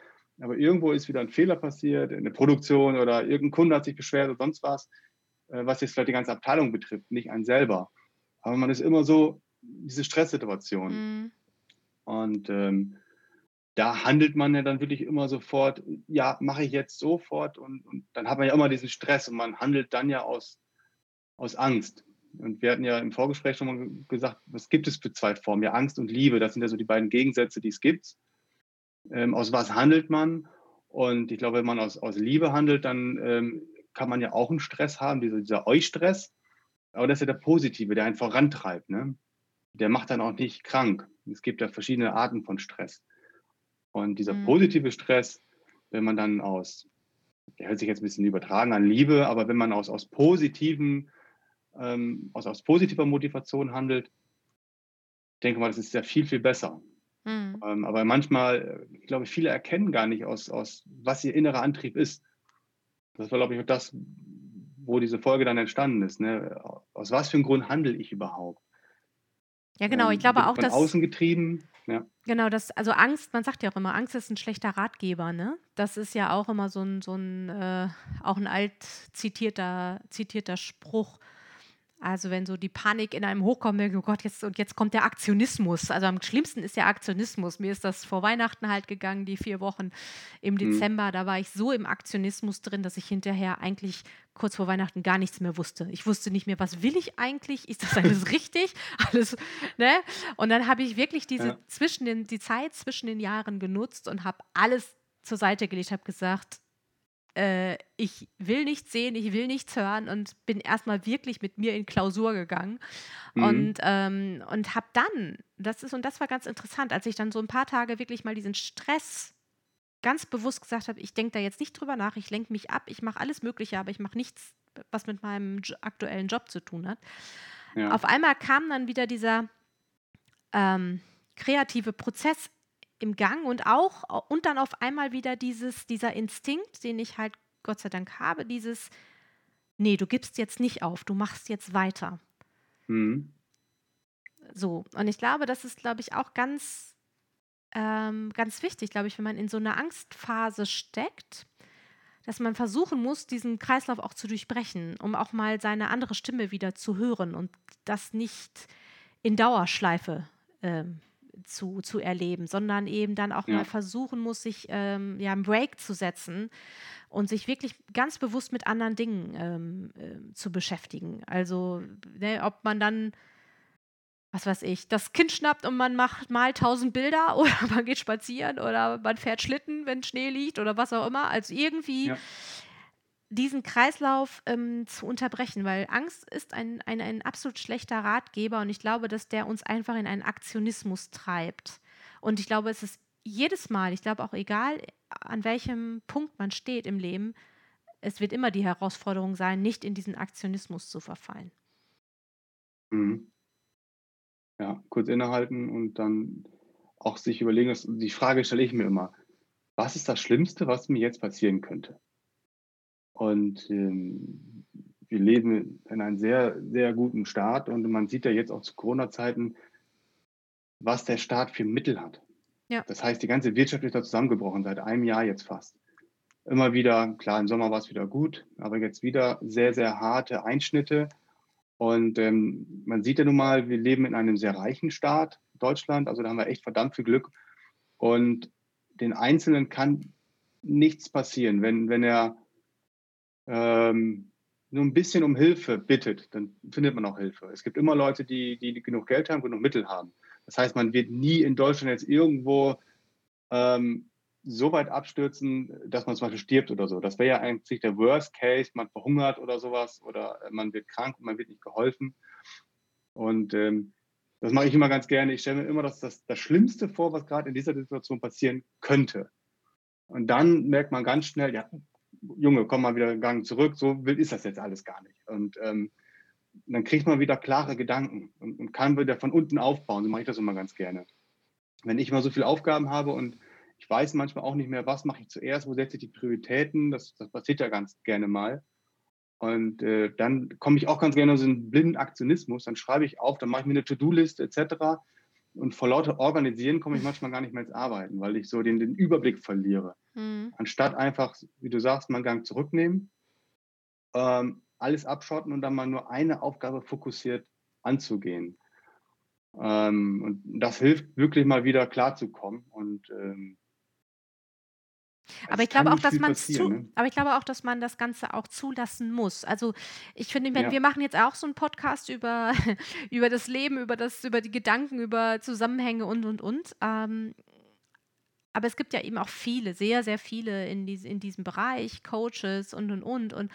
aber 0.41 0.57
irgendwo 0.57 0.91
ist 0.91 1.07
wieder 1.07 1.19
ein 1.19 1.29
Fehler 1.29 1.55
passiert 1.55 2.11
in 2.11 2.23
der 2.23 2.31
Produktion 2.31 2.97
oder 2.97 3.23
irgendein 3.23 3.51
Kunde 3.51 3.75
hat 3.75 3.85
sich 3.85 3.95
beschwert 3.95 4.29
oder 4.29 4.37
sonst 4.37 4.63
was, 4.63 4.89
äh, 5.49 5.65
was 5.65 5.81
jetzt 5.81 5.93
vielleicht 5.93 6.09
die 6.09 6.13
ganze 6.13 6.31
Abteilung 6.31 6.71
betrifft, 6.71 7.11
nicht 7.11 7.29
einen 7.29 7.45
selber. 7.45 7.89
Aber 8.41 8.57
man 8.57 8.69
ist 8.69 8.81
immer 8.81 9.03
so, 9.03 9.41
diese 9.61 10.03
Stresssituation. 10.03 10.91
Mhm. 10.91 11.31
Und 12.05 12.49
ähm, 12.49 12.97
da 13.75 14.03
handelt 14.03 14.35
man 14.35 14.53
ja 14.53 14.61
dann 14.61 14.79
wirklich 14.79 15.01
immer 15.01 15.27
sofort, 15.27 15.81
ja, 16.07 16.37
mache 16.41 16.63
ich 16.63 16.71
jetzt 16.71 16.99
sofort 16.99 17.57
und, 17.57 17.85
und, 17.85 18.05
dann 18.13 18.29
hat 18.29 18.37
man 18.37 18.47
ja 18.47 18.53
immer 18.53 18.69
diesen 18.69 18.89
Stress 18.89 19.27
und 19.27 19.35
man 19.35 19.57
handelt 19.57 19.93
dann 19.93 20.09
ja 20.09 20.21
aus, 20.21 20.59
aus 21.37 21.55
Angst. 21.55 22.05
Und 22.37 22.61
wir 22.61 22.71
hatten 22.71 22.83
ja 22.83 22.99
im 22.99 23.11
Vorgespräch 23.11 23.57
schon 23.57 23.67
mal 23.67 23.89
gesagt, 24.07 24.41
was 24.45 24.69
gibt 24.69 24.87
es 24.87 24.97
für 24.97 25.11
zwei 25.11 25.35
Formen? 25.35 25.63
Ja, 25.63 25.73
Angst 25.73 25.99
und 25.99 26.11
Liebe, 26.11 26.39
das 26.39 26.53
sind 26.53 26.61
ja 26.61 26.67
so 26.67 26.77
die 26.77 26.83
beiden 26.83 27.09
Gegensätze, 27.09 27.61
die 27.61 27.67
es 27.69 27.79
gibt. 27.79 28.15
Ähm, 29.11 29.35
aus 29.35 29.51
was 29.51 29.73
handelt 29.73 30.09
man? 30.09 30.47
Und 30.87 31.31
ich 31.31 31.37
glaube, 31.37 31.57
wenn 31.57 31.65
man 31.65 31.79
aus, 31.79 31.97
aus 31.97 32.17
Liebe 32.17 32.51
handelt, 32.51 32.85
dann 32.85 33.19
ähm, 33.23 33.67
kann 33.93 34.09
man 34.09 34.21
ja 34.21 34.33
auch 34.33 34.49
einen 34.49 34.59
Stress 34.59 34.99
haben, 34.99 35.21
dieser, 35.21 35.41
dieser 35.41 35.67
Eustress. 35.67 36.33
Aber 36.91 37.07
das 37.07 37.17
ist 37.17 37.27
ja 37.27 37.33
der 37.33 37.39
Positive, 37.39 37.95
der 37.95 38.05
einen 38.05 38.15
vorantreibt. 38.15 38.89
Ne? 38.89 39.15
Der 39.73 39.89
macht 39.89 40.09
dann 40.09 40.21
auch 40.21 40.33
nicht 40.33 40.63
krank. 40.63 41.07
Es 41.29 41.41
gibt 41.41 41.61
ja 41.61 41.67
verschiedene 41.67 42.13
Arten 42.13 42.43
von 42.43 42.59
Stress. 42.59 43.03
Und 43.91 44.17
dieser 44.19 44.33
mhm. 44.33 44.45
positive 44.45 44.91
Stress, 44.91 45.41
wenn 45.91 46.03
man 46.03 46.17
dann 46.17 46.41
aus, 46.41 46.87
der 47.59 47.69
hört 47.69 47.79
sich 47.79 47.87
jetzt 47.87 47.99
ein 47.99 48.03
bisschen 48.03 48.25
übertragen 48.25 48.73
an 48.73 48.85
Liebe, 48.85 49.27
aber 49.27 49.47
wenn 49.47 49.57
man 49.57 49.73
aus, 49.73 49.89
aus 49.89 50.05
positiven, 50.05 51.11
ähm, 51.79 52.29
aus, 52.33 52.47
aus 52.47 52.63
positiver 52.63 53.05
Motivation 53.05 53.71
handelt, 53.71 54.11
denke 55.43 55.59
mal, 55.59 55.67
das 55.67 55.77
ist 55.77 55.93
ja 55.93 56.03
viel, 56.03 56.25
viel 56.25 56.39
besser. 56.39 56.81
Mhm. 57.25 57.61
Ähm, 57.63 57.85
aber 57.85 58.03
manchmal, 58.05 58.87
ich 58.91 59.07
glaube, 59.07 59.25
viele 59.25 59.49
erkennen 59.49 59.91
gar 59.91 60.07
nicht, 60.07 60.25
aus, 60.25 60.49
aus 60.49 60.83
was 60.87 61.23
ihr 61.23 61.35
innerer 61.35 61.61
Antrieb 61.61 61.95
ist. 61.95 62.23
Das 63.15 63.31
war, 63.31 63.39
glaube 63.39 63.55
ich, 63.55 63.65
das, 63.65 63.95
wo 64.77 64.99
diese 64.99 65.19
Folge 65.19 65.45
dann 65.45 65.57
entstanden 65.57 66.01
ist. 66.01 66.19
Ne? 66.19 66.59
Aus 66.93 67.11
was 67.11 67.29
für 67.29 67.37
einem 67.37 67.43
Grund 67.43 67.69
handle 67.69 67.93
ich 67.93 68.11
überhaupt? 68.11 68.61
Ja, 69.79 69.87
genau. 69.87 70.09
Ich 70.09 70.15
ähm, 70.15 70.19
glaube 70.19 70.47
auch, 70.47 70.55
von 70.55 70.63
dass. 70.63 70.73
Außen 70.73 71.01
getrieben. 71.01 71.67
Ja. 71.87 72.05
Genau, 72.25 72.49
das, 72.49 72.71
also 72.71 72.91
Angst, 72.91 73.33
man 73.33 73.43
sagt 73.43 73.61
ja 73.63 73.71
auch 73.71 73.75
immer, 73.75 73.93
Angst 73.93 74.15
ist 74.15 74.29
ein 74.29 74.37
schlechter 74.37 74.69
Ratgeber, 74.69 75.33
ne? 75.33 75.57
Das 75.75 75.97
ist 75.97 76.15
ja 76.15 76.31
auch 76.31 76.47
immer 76.47 76.69
so 76.69 76.81
ein, 76.81 77.01
so 77.01 77.15
ein, 77.15 77.49
äh, 77.49 77.89
auch 78.23 78.37
ein 78.37 78.47
alt 78.47 78.83
zitierter, 79.11 79.99
zitierter 80.09 80.55
Spruch. 80.55 81.19
Also 81.99 82.29
wenn 82.29 82.45
so 82.45 82.57
die 82.57 82.69
Panik 82.69 83.13
in 83.13 83.23
einem 83.23 83.43
hochkommt, 83.43 83.81
oh 83.95 84.01
Gott, 84.01 84.23
jetzt 84.23 84.43
und 84.43 84.57
jetzt 84.57 84.75
kommt 84.75 84.93
der 84.93 85.05
Aktionismus. 85.05 85.89
Also 85.89 86.07
am 86.07 86.21
schlimmsten 86.21 86.61
ist 86.61 86.75
der 86.75 86.87
Aktionismus. 86.87 87.59
Mir 87.59 87.71
ist 87.71 87.85
das 87.85 88.03
vor 88.03 88.21
Weihnachten 88.21 88.69
halt 88.69 88.89
gegangen, 88.89 89.25
die 89.25 89.37
vier 89.37 89.61
Wochen 89.61 89.91
im 90.41 90.55
mhm. 90.55 90.59
Dezember. 90.59 91.07
Mhm. 91.07 91.11
Da 91.13 91.25
war 91.25 91.39
ich 91.39 91.49
so 91.49 91.71
im 91.71 91.85
Aktionismus 91.85 92.61
drin, 92.61 92.83
dass 92.83 92.97
ich 92.97 93.05
hinterher 93.05 93.61
eigentlich 93.61 94.03
kurz 94.33 94.55
vor 94.55 94.67
Weihnachten 94.67 95.03
gar 95.03 95.17
nichts 95.17 95.39
mehr 95.39 95.57
wusste. 95.57 95.87
Ich 95.91 96.05
wusste 96.05 96.31
nicht 96.31 96.47
mehr, 96.47 96.59
was 96.59 96.81
will 96.81 96.97
ich 96.97 97.19
eigentlich? 97.19 97.69
Ist 97.69 97.83
das 97.83 97.97
alles 97.97 98.31
richtig? 98.31 98.73
Alles, 99.11 99.35
ne? 99.77 99.91
Und 100.35 100.49
dann 100.49 100.67
habe 100.67 100.83
ich 100.83 100.97
wirklich 100.97 101.27
diese 101.27 101.47
ja. 101.49 101.57
zwischen 101.67 102.05
den, 102.05 102.25
die 102.25 102.39
Zeit 102.39 102.73
zwischen 102.73 103.07
den 103.07 103.19
Jahren 103.19 103.59
genutzt 103.59 104.07
und 104.07 104.23
habe 104.23 104.39
alles 104.53 104.95
zur 105.21 105.37
Seite 105.37 105.67
gelegt, 105.67 105.91
habe 105.91 106.03
gesagt, 106.03 106.59
äh, 107.35 107.77
ich 107.97 108.27
will 108.37 108.63
nichts 108.63 108.91
sehen, 108.91 109.15
ich 109.15 109.33
will 109.33 109.47
nichts 109.47 109.75
hören 109.75 110.09
und 110.09 110.35
bin 110.45 110.59
erstmal 110.59 111.05
wirklich 111.05 111.41
mit 111.41 111.57
mir 111.57 111.75
in 111.75 111.85
Klausur 111.85 112.33
gegangen 112.33 112.79
mhm. 113.33 113.43
und, 113.43 113.73
ähm, 113.81 114.43
und 114.51 114.75
habe 114.75 114.87
dann, 114.93 115.37
das 115.57 115.83
ist, 115.83 115.93
und 115.93 116.03
das 116.03 116.19
war 116.19 116.27
ganz 116.27 116.45
interessant, 116.45 116.93
als 116.93 117.05
ich 117.05 117.15
dann 117.15 117.31
so 117.31 117.39
ein 117.39 117.47
paar 117.47 117.65
Tage 117.65 117.99
wirklich 117.99 118.23
mal 118.23 118.35
diesen 118.35 118.53
Stress 118.53 119.32
ganz 120.03 120.27
bewusst 120.27 120.61
gesagt 120.61 120.87
habe, 120.87 120.99
ich 120.99 121.15
denke 121.15 121.31
da 121.31 121.39
jetzt 121.39 121.59
nicht 121.59 121.73
drüber 121.73 121.95
nach, 121.95 122.15
ich 122.15 122.29
lenke 122.29 122.53
mich 122.53 122.69
ab, 122.69 122.83
ich 122.85 123.01
mache 123.01 123.19
alles 123.19 123.41
Mögliche, 123.41 123.79
aber 123.79 123.89
ich 123.89 123.99
mache 123.99 124.17
nichts, 124.17 124.53
was 124.91 125.07
mit 125.07 125.23
meinem 125.23 125.61
aktuellen 125.81 126.27
Job 126.27 126.49
zu 126.49 126.59
tun 126.59 126.87
hat. 126.87 126.99
Ja. 127.75 127.91
Auf 127.91 128.05
einmal 128.05 128.35
kam 128.35 128.69
dann 128.69 128.87
wieder 128.87 129.07
dieser 129.07 129.49
ähm, 130.51 131.01
kreative 131.35 131.93
Prozess 131.93 132.51
im 132.99 133.15
Gang 133.15 133.43
und 133.45 133.65
auch 133.65 134.29
und 134.29 134.45
dann 134.45 134.57
auf 134.57 134.81
einmal 134.81 135.11
wieder 135.11 135.35
dieses, 135.35 135.87
dieser 135.87 136.13
Instinkt, 136.13 136.83
den 136.83 136.99
ich 136.99 137.17
halt 137.17 137.33
Gott 137.63 137.79
sei 137.79 137.89
Dank 137.89 138.19
habe, 138.19 138.45
dieses, 138.45 138.89
nee, 139.77 139.97
du 139.97 140.05
gibst 140.05 140.37
jetzt 140.37 140.59
nicht 140.59 140.83
auf, 140.83 141.03
du 141.03 141.13
machst 141.13 141.49
jetzt 141.49 141.73
weiter. 141.73 142.19
Mhm. 142.87 143.33
So, 144.53 144.85
und 144.93 145.07
ich 145.07 145.17
glaube, 145.17 145.45
das 145.45 145.65
ist, 145.65 145.77
glaube 145.77 146.01
ich, 146.01 146.13
auch 146.13 146.33
ganz, 146.33 146.92
ähm, 147.75 148.31
ganz 148.33 148.61
wichtig, 148.63 148.89
glaube 148.89 149.07
ich, 149.07 149.17
wenn 149.17 149.23
man 149.23 149.37
in 149.37 149.47
so 149.47 149.57
einer 149.57 149.77
Angstphase 149.77 150.65
steckt, 150.65 151.45
dass 152.25 152.39
man 152.39 152.55
versuchen 152.55 153.01
muss, 153.01 153.27
diesen 153.27 153.59
Kreislauf 153.59 153.99
auch 153.99 154.13
zu 154.13 154.27
durchbrechen, 154.27 154.95
um 155.01 155.15
auch 155.15 155.33
mal 155.33 155.59
seine 155.59 155.89
andere 155.89 156.15
Stimme 156.15 156.51
wieder 156.51 156.75
zu 156.75 156.97
hören 156.97 157.35
und 157.35 157.51
das 157.85 158.13
nicht 158.13 158.67
in 159.21 159.35
Dauerschleife 159.35 160.27
ähm, 160.61 160.99
zu, 161.45 161.81
zu 161.81 161.99
erleben, 161.99 162.47
sondern 162.47 162.87
eben 162.87 163.15
dann 163.15 163.31
auch 163.31 163.47
ja. 163.47 163.55
mal 163.55 163.65
versuchen 163.65 164.19
muss, 164.19 164.43
sich 164.43 164.67
ähm, 164.69 165.19
ja, 165.19 165.31
einen 165.31 165.43
Break 165.43 165.79
zu 165.79 165.93
setzen 165.93 166.49
und 167.09 167.27
sich 167.29 167.47
wirklich 167.47 167.75
ganz 167.93 168.19
bewusst 168.19 168.51
mit 168.51 168.67
anderen 168.67 168.95
Dingen 168.95 169.33
ähm, 169.35 169.91
äh, 169.97 170.33
zu 170.33 170.51
beschäftigen. 170.51 171.23
Also, 171.25 171.81
ne, 172.17 172.41
ob 172.43 172.63
man 172.63 172.79
dann, 172.79 173.11
was 174.33 174.47
weiß 174.47 174.63
ich, 174.63 174.87
das 174.87 175.13
Kind 175.13 175.31
schnappt 175.31 175.63
und 175.63 175.77
man 175.77 175.95
macht 175.95 176.31
mal 176.31 176.53
tausend 176.53 176.91
Bilder 176.91 177.37
oder 177.37 177.55
man 177.69 177.85
geht 177.85 177.99
spazieren 177.99 178.59
oder 178.59 178.97
man 178.97 179.15
fährt 179.15 179.41
Schlitten, 179.41 179.85
wenn 179.85 180.03
Schnee 180.03 180.29
liegt 180.29 180.59
oder 180.59 180.75
was 180.75 180.91
auch 180.91 181.05
immer. 181.05 181.29
Also 181.29 181.53
irgendwie 181.53 182.07
ja. 182.07 182.17
diesen 183.29 183.61
Kreislauf 183.61 184.41
ähm, 184.47 184.87
zu 184.87 185.05
unterbrechen, 185.05 185.63
weil 185.63 185.85
Angst 185.87 186.27
ist 186.33 186.55
ein, 186.55 186.81
ein, 186.81 186.99
ein 186.99 187.21
absolut 187.21 187.59
schlechter 187.59 188.03
Ratgeber 188.03 188.59
und 188.61 188.69
ich 188.69 188.79
glaube, 188.79 189.07
dass 189.07 189.27
der 189.27 189.45
uns 189.45 189.61
einfach 189.61 189.95
in 189.95 190.07
einen 190.07 190.23
Aktionismus 190.23 191.11
treibt. 191.11 191.79
Und 192.19 192.39
ich 192.39 192.47
glaube, 192.47 192.71
es 192.71 192.81
ist 192.81 192.99
jedes 193.23 193.69
Mal, 193.69 193.93
ich 193.93 194.01
glaube 194.01 194.23
auch 194.23 194.33
egal, 194.33 194.81
an 195.09 195.43
welchem 195.43 196.01
Punkt 196.07 196.39
man 196.39 196.49
steht 196.49 196.87
im 196.87 196.97
Leben, 196.97 197.35
es 198.01 198.19
wird 198.19 198.33
immer 198.33 198.49
die 198.49 198.63
Herausforderung 198.63 199.35
sein, 199.35 199.61
nicht 199.61 199.85
in 199.85 199.93
diesen 199.93 200.15
Aktionismus 200.15 200.89
zu 200.89 200.99
verfallen. 200.99 201.51
Mhm. 202.89 203.27
Ja, 204.59 204.83
kurz 204.89 205.09
innehalten 205.09 205.69
und 205.69 205.95
dann 205.95 206.45
auch 206.97 207.17
sich 207.17 207.41
überlegen, 207.41 207.69
dass, 207.69 207.87
die 207.89 208.09
Frage 208.09 208.43
stelle 208.43 208.63
ich 208.63 208.73
mir 208.73 208.85
immer, 208.85 209.13
was 209.75 209.95
ist 209.95 210.07
das 210.07 210.19
Schlimmste, 210.19 210.67
was 210.67 210.89
mir 210.89 210.99
jetzt 210.99 211.21
passieren 211.21 211.61
könnte? 211.61 211.99
Und 213.13 213.69
ähm, 213.69 214.65
wir 215.07 215.19
leben 215.19 215.81
in 215.89 216.01
einem 216.01 216.17
sehr, 216.17 216.59
sehr 216.61 216.93
guten 216.93 217.25
Staat 217.25 217.69
und 217.69 217.83
man 217.89 218.07
sieht 218.07 218.25
ja 218.25 218.31
jetzt 218.31 218.51
auch 218.51 218.61
zu 218.61 218.73
Corona-Zeiten, 218.75 219.55
was 220.79 221.05
der 221.05 221.17
Staat 221.17 221.51
für 221.51 221.63
Mittel 221.63 221.99
hat. 221.99 222.21
Ja. 222.67 222.83
Das 222.87 223.03
heißt, 223.03 223.21
die 223.21 223.27
ganze 223.27 223.55
Wirtschaft 223.55 223.83
ist 223.83 223.95
da 223.95 224.01
zusammengebrochen, 224.01 224.63
seit 224.63 224.79
einem 224.79 225.03
Jahr 225.03 225.23
jetzt 225.23 225.43
fast. 225.43 225.77
Immer 226.45 226.73
wieder, 226.73 227.13
klar, 227.13 227.39
im 227.39 227.47
Sommer 227.47 227.71
war 227.71 227.77
es 227.77 227.89
wieder 227.89 228.07
gut, 228.07 228.45
aber 228.57 228.77
jetzt 228.77 229.03
wieder 229.03 229.37
sehr, 229.41 229.73
sehr 229.73 229.99
harte 229.99 230.43
Einschnitte. 230.43 231.09
Und 231.83 232.17
ähm, 232.17 232.65
man 232.85 233.03
sieht 233.03 233.19
ja 233.19 233.25
nun 233.25 233.35
mal, 233.35 233.67
wir 233.67 233.75
leben 233.75 234.05
in 234.05 234.15
einem 234.15 234.37
sehr 234.37 234.55
reichen 234.55 234.89
Staat, 234.89 235.41
Deutschland, 235.59 236.07
also 236.07 236.23
da 236.23 236.29
haben 236.29 236.37
wir 236.37 236.47
echt 236.47 236.63
verdammt 236.63 236.95
viel 236.95 237.03
Glück. 237.03 237.29
Und 237.97 238.49
den 239.01 239.11
Einzelnen 239.11 239.67
kann 239.67 240.13
nichts 240.61 241.09
passieren, 241.09 241.61
wenn, 241.61 241.89
wenn 241.89 242.03
er 242.03 242.37
ähm, 243.47 244.31
nur 244.69 244.85
ein 244.85 244.93
bisschen 244.93 245.25
um 245.25 245.35
Hilfe 245.35 245.77
bittet, 245.77 246.33
dann 246.33 246.55
findet 246.71 246.95
man 246.95 247.03
auch 247.03 247.17
Hilfe. 247.17 247.47
Es 247.47 247.65
gibt 247.65 247.75
immer 247.75 247.95
Leute, 247.95 248.23
die, 248.23 248.57
die 248.57 248.81
genug 248.81 249.05
Geld 249.07 249.29
haben, 249.29 249.41
genug 249.41 249.59
Mittel 249.59 249.85
haben. 249.85 250.13
Das 250.45 250.57
heißt, 250.57 250.77
man 250.77 250.93
wird 250.93 251.11
nie 251.11 251.41
in 251.41 251.57
Deutschland 251.57 251.91
jetzt 251.91 252.07
irgendwo 252.07 252.77
ähm, 253.51 254.09
so 254.43 254.71
weit 254.71 254.89
abstürzen, 254.89 255.69
dass 255.85 256.05
man 256.05 256.15
zum 256.15 256.25
Beispiel 256.25 256.39
stirbt 256.39 256.71
oder 256.71 256.87
so. 256.87 256.99
Das 256.99 257.17
wäre 257.17 257.29
ja 257.29 257.39
eigentlich 257.39 257.79
der 257.79 257.97
Worst 257.97 258.33
Case, 258.33 258.71
man 258.73 258.89
verhungert 258.89 259.39
oder 259.39 259.59
sowas 259.59 260.01
oder 260.01 260.39
man 260.51 260.73
wird 260.73 260.87
krank 260.87 261.17
und 261.17 261.25
man 261.25 261.37
wird 261.37 261.49
nicht 261.49 261.61
geholfen. 261.61 262.15
Und 263.13 263.53
ähm, 263.53 263.93
das 264.41 264.51
mache 264.51 264.67
ich 264.67 264.73
immer 264.73 264.89
ganz 264.89 265.07
gerne. 265.07 265.33
Ich 265.33 265.41
stelle 265.41 265.63
mir 265.63 265.69
immer 265.69 265.83
das, 265.83 266.01
das, 266.01 266.25
das 266.25 266.39
Schlimmste 266.39 266.89
vor, 266.89 267.13
was 267.13 267.25
gerade 267.25 267.47
in 267.47 267.55
dieser 267.55 267.73
Situation 267.73 268.19
passieren 268.19 268.65
könnte. 268.81 269.29
Und 270.07 270.27
dann 270.27 270.67
merkt 270.67 270.91
man 270.91 271.03
ganz 271.03 271.27
schnell, 271.27 271.53
ja, 271.53 271.69
Junge, 272.37 272.65
komm 272.67 272.81
mal 272.81 272.95
wieder 272.95 273.09
einen 273.09 273.21
Gang 273.21 273.45
zurück, 273.45 273.75
so 273.75 274.05
wild 274.05 274.19
ist 274.19 274.31
das 274.31 274.43
jetzt 274.43 274.59
alles 274.59 274.83
gar 274.83 275.01
nicht. 275.03 275.17
Und 275.27 275.57
ähm, 275.61 275.91
dann 276.65 276.83
kriegt 276.83 277.07
man 277.07 277.19
wieder 277.19 277.37
klare 277.37 277.75
Gedanken 277.75 278.33
und, 278.39 278.59
und, 278.59 278.73
kann 278.73 278.97
wieder 278.97 279.17
von 279.17 279.31
unten 279.31 279.57
aufbauen. 279.57 280.03
So 280.03 280.09
mache 280.09 280.21
ich 280.21 280.27
das 280.27 280.37
immer 280.37 280.53
ganz 280.53 280.75
gerne. 280.75 281.05
Wenn 281.83 281.97
ich 281.97 282.11
mal 282.11 282.21
so 282.21 282.29
viele 282.29 282.45
Aufgaben 282.45 282.89
habe 282.89 283.13
und 283.13 283.37
ich 283.83 283.89
weiß 283.89 284.13
manchmal 284.13 284.45
auch 284.45 284.55
nicht 284.55 284.69
mehr, 284.69 284.85
was 284.85 285.03
mache 285.03 285.21
ich 285.21 285.27
zuerst, 285.27 285.67
wo 285.67 285.73
setze 285.73 285.97
ich 285.97 286.01
die 286.01 286.07
Prioritäten, 286.07 286.89
das, 286.89 287.15
das 287.15 287.29
passiert 287.29 287.59
ja 287.59 287.67
ganz 287.67 288.01
gerne 288.03 288.29
mal. 288.29 288.63
Und 289.39 289.83
äh, 289.83 290.09
dann 290.15 290.57
komme 290.59 290.77
ich 290.77 290.87
auch 290.87 291.01
ganz 291.01 291.15
gerne 291.15 291.33
in 291.33 291.37
so 291.37 291.43
einen 291.43 291.69
blinden 291.69 291.97
Aktionismus. 291.97 292.63
Dann 292.63 292.77
schreibe 292.77 293.03
ich 293.03 293.19
auf, 293.19 293.37
dann 293.39 293.49
mache 293.49 293.61
ich 293.61 293.65
mir 293.65 293.73
eine 293.73 293.83
To-Do-Liste 293.83 294.43
etc. 294.43 295.01
Und 295.53 295.75
vor 295.75 295.89
lauter 295.89 296.17
Organisieren 296.17 296.79
komme 296.79 296.95
ich 296.95 297.03
manchmal 297.03 297.29
gar 297.29 297.41
nicht 297.41 297.53
mehr 297.53 297.63
ins 297.63 297.73
Arbeiten, 297.73 298.21
weil 298.21 298.37
ich 298.37 298.49
so 298.49 298.61
den, 298.61 298.79
den 298.79 298.95
Überblick 298.95 299.43
verliere. 299.43 299.95
Mhm. 300.13 300.53
Anstatt 300.57 300.95
einfach, 300.95 301.35
wie 301.59 301.69
du 301.69 301.79
sagst, 301.79 302.09
mal 302.09 302.19
einen 302.19 302.23
Gang 302.23 302.45
zurücknehmen, 302.45 303.11
ähm, 304.13 304.61
alles 304.77 305.05
abschotten 305.05 305.51
und 305.51 305.59
dann 305.59 305.75
mal 305.75 305.87
nur 305.87 306.09
eine 306.09 306.41
Aufgabe 306.41 306.81
fokussiert 306.81 307.45
anzugehen. 307.81 308.57
Ähm, 309.59 310.21
und 310.23 310.61
das 310.61 310.79
hilft 310.79 311.17
wirklich 311.17 311.45
mal 311.45 311.65
wieder 311.65 311.85
klarzukommen. 311.85 312.63
Und 312.69 313.09
ähm, 313.09 313.57
aber 315.49 315.63
ich 315.63 315.69
glaube 315.69 315.91
auch, 315.91 315.99
dass 315.99 316.19
man 316.19 316.35
zu, 316.35 316.69
ne? 316.69 316.89
aber 316.95 317.07
ich 317.07 317.13
glaube 317.13 317.35
auch, 317.35 317.43
dass 317.43 317.63
man 317.63 317.81
das 317.81 317.97
Ganze 317.97 318.33
auch 318.33 318.47
zulassen 318.47 319.11
muss. 319.11 319.43
Also 319.43 319.73
ich 320.15 320.27
finde, 320.27 320.49
ja. 320.59 320.71
wir 320.71 320.81
machen 320.81 321.01
jetzt 321.01 321.15
auch 321.15 321.35
so 321.35 321.47
einen 321.47 321.55
Podcast 321.55 322.09
über, 322.09 322.53
über 323.11 323.29
das 323.29 323.47
Leben, 323.47 323.77
über 323.77 323.95
das, 323.95 324.23
über 324.23 324.41
die 324.41 324.51
Gedanken, 324.51 324.99
über 324.99 325.39
Zusammenhänge 325.41 326.05
und 326.05 326.25
und 326.25 326.41
und. 326.41 326.75
Ähm, 326.81 327.33
aber 328.53 328.67
es 328.67 328.75
gibt 328.75 328.93
ja 328.93 329.01
eben 329.01 329.17
auch 329.17 329.29
viele, 329.29 329.73
sehr, 329.73 330.03
sehr 330.03 330.19
viele 330.19 330.67
in, 330.67 330.85
dies, 330.85 331.03
in 331.03 331.19
diesem 331.19 331.43
Bereich, 331.43 332.03
Coaches 332.03 332.73
und 332.73 332.91
und 332.91 333.01
und. 333.01 333.33
Und 333.33 333.51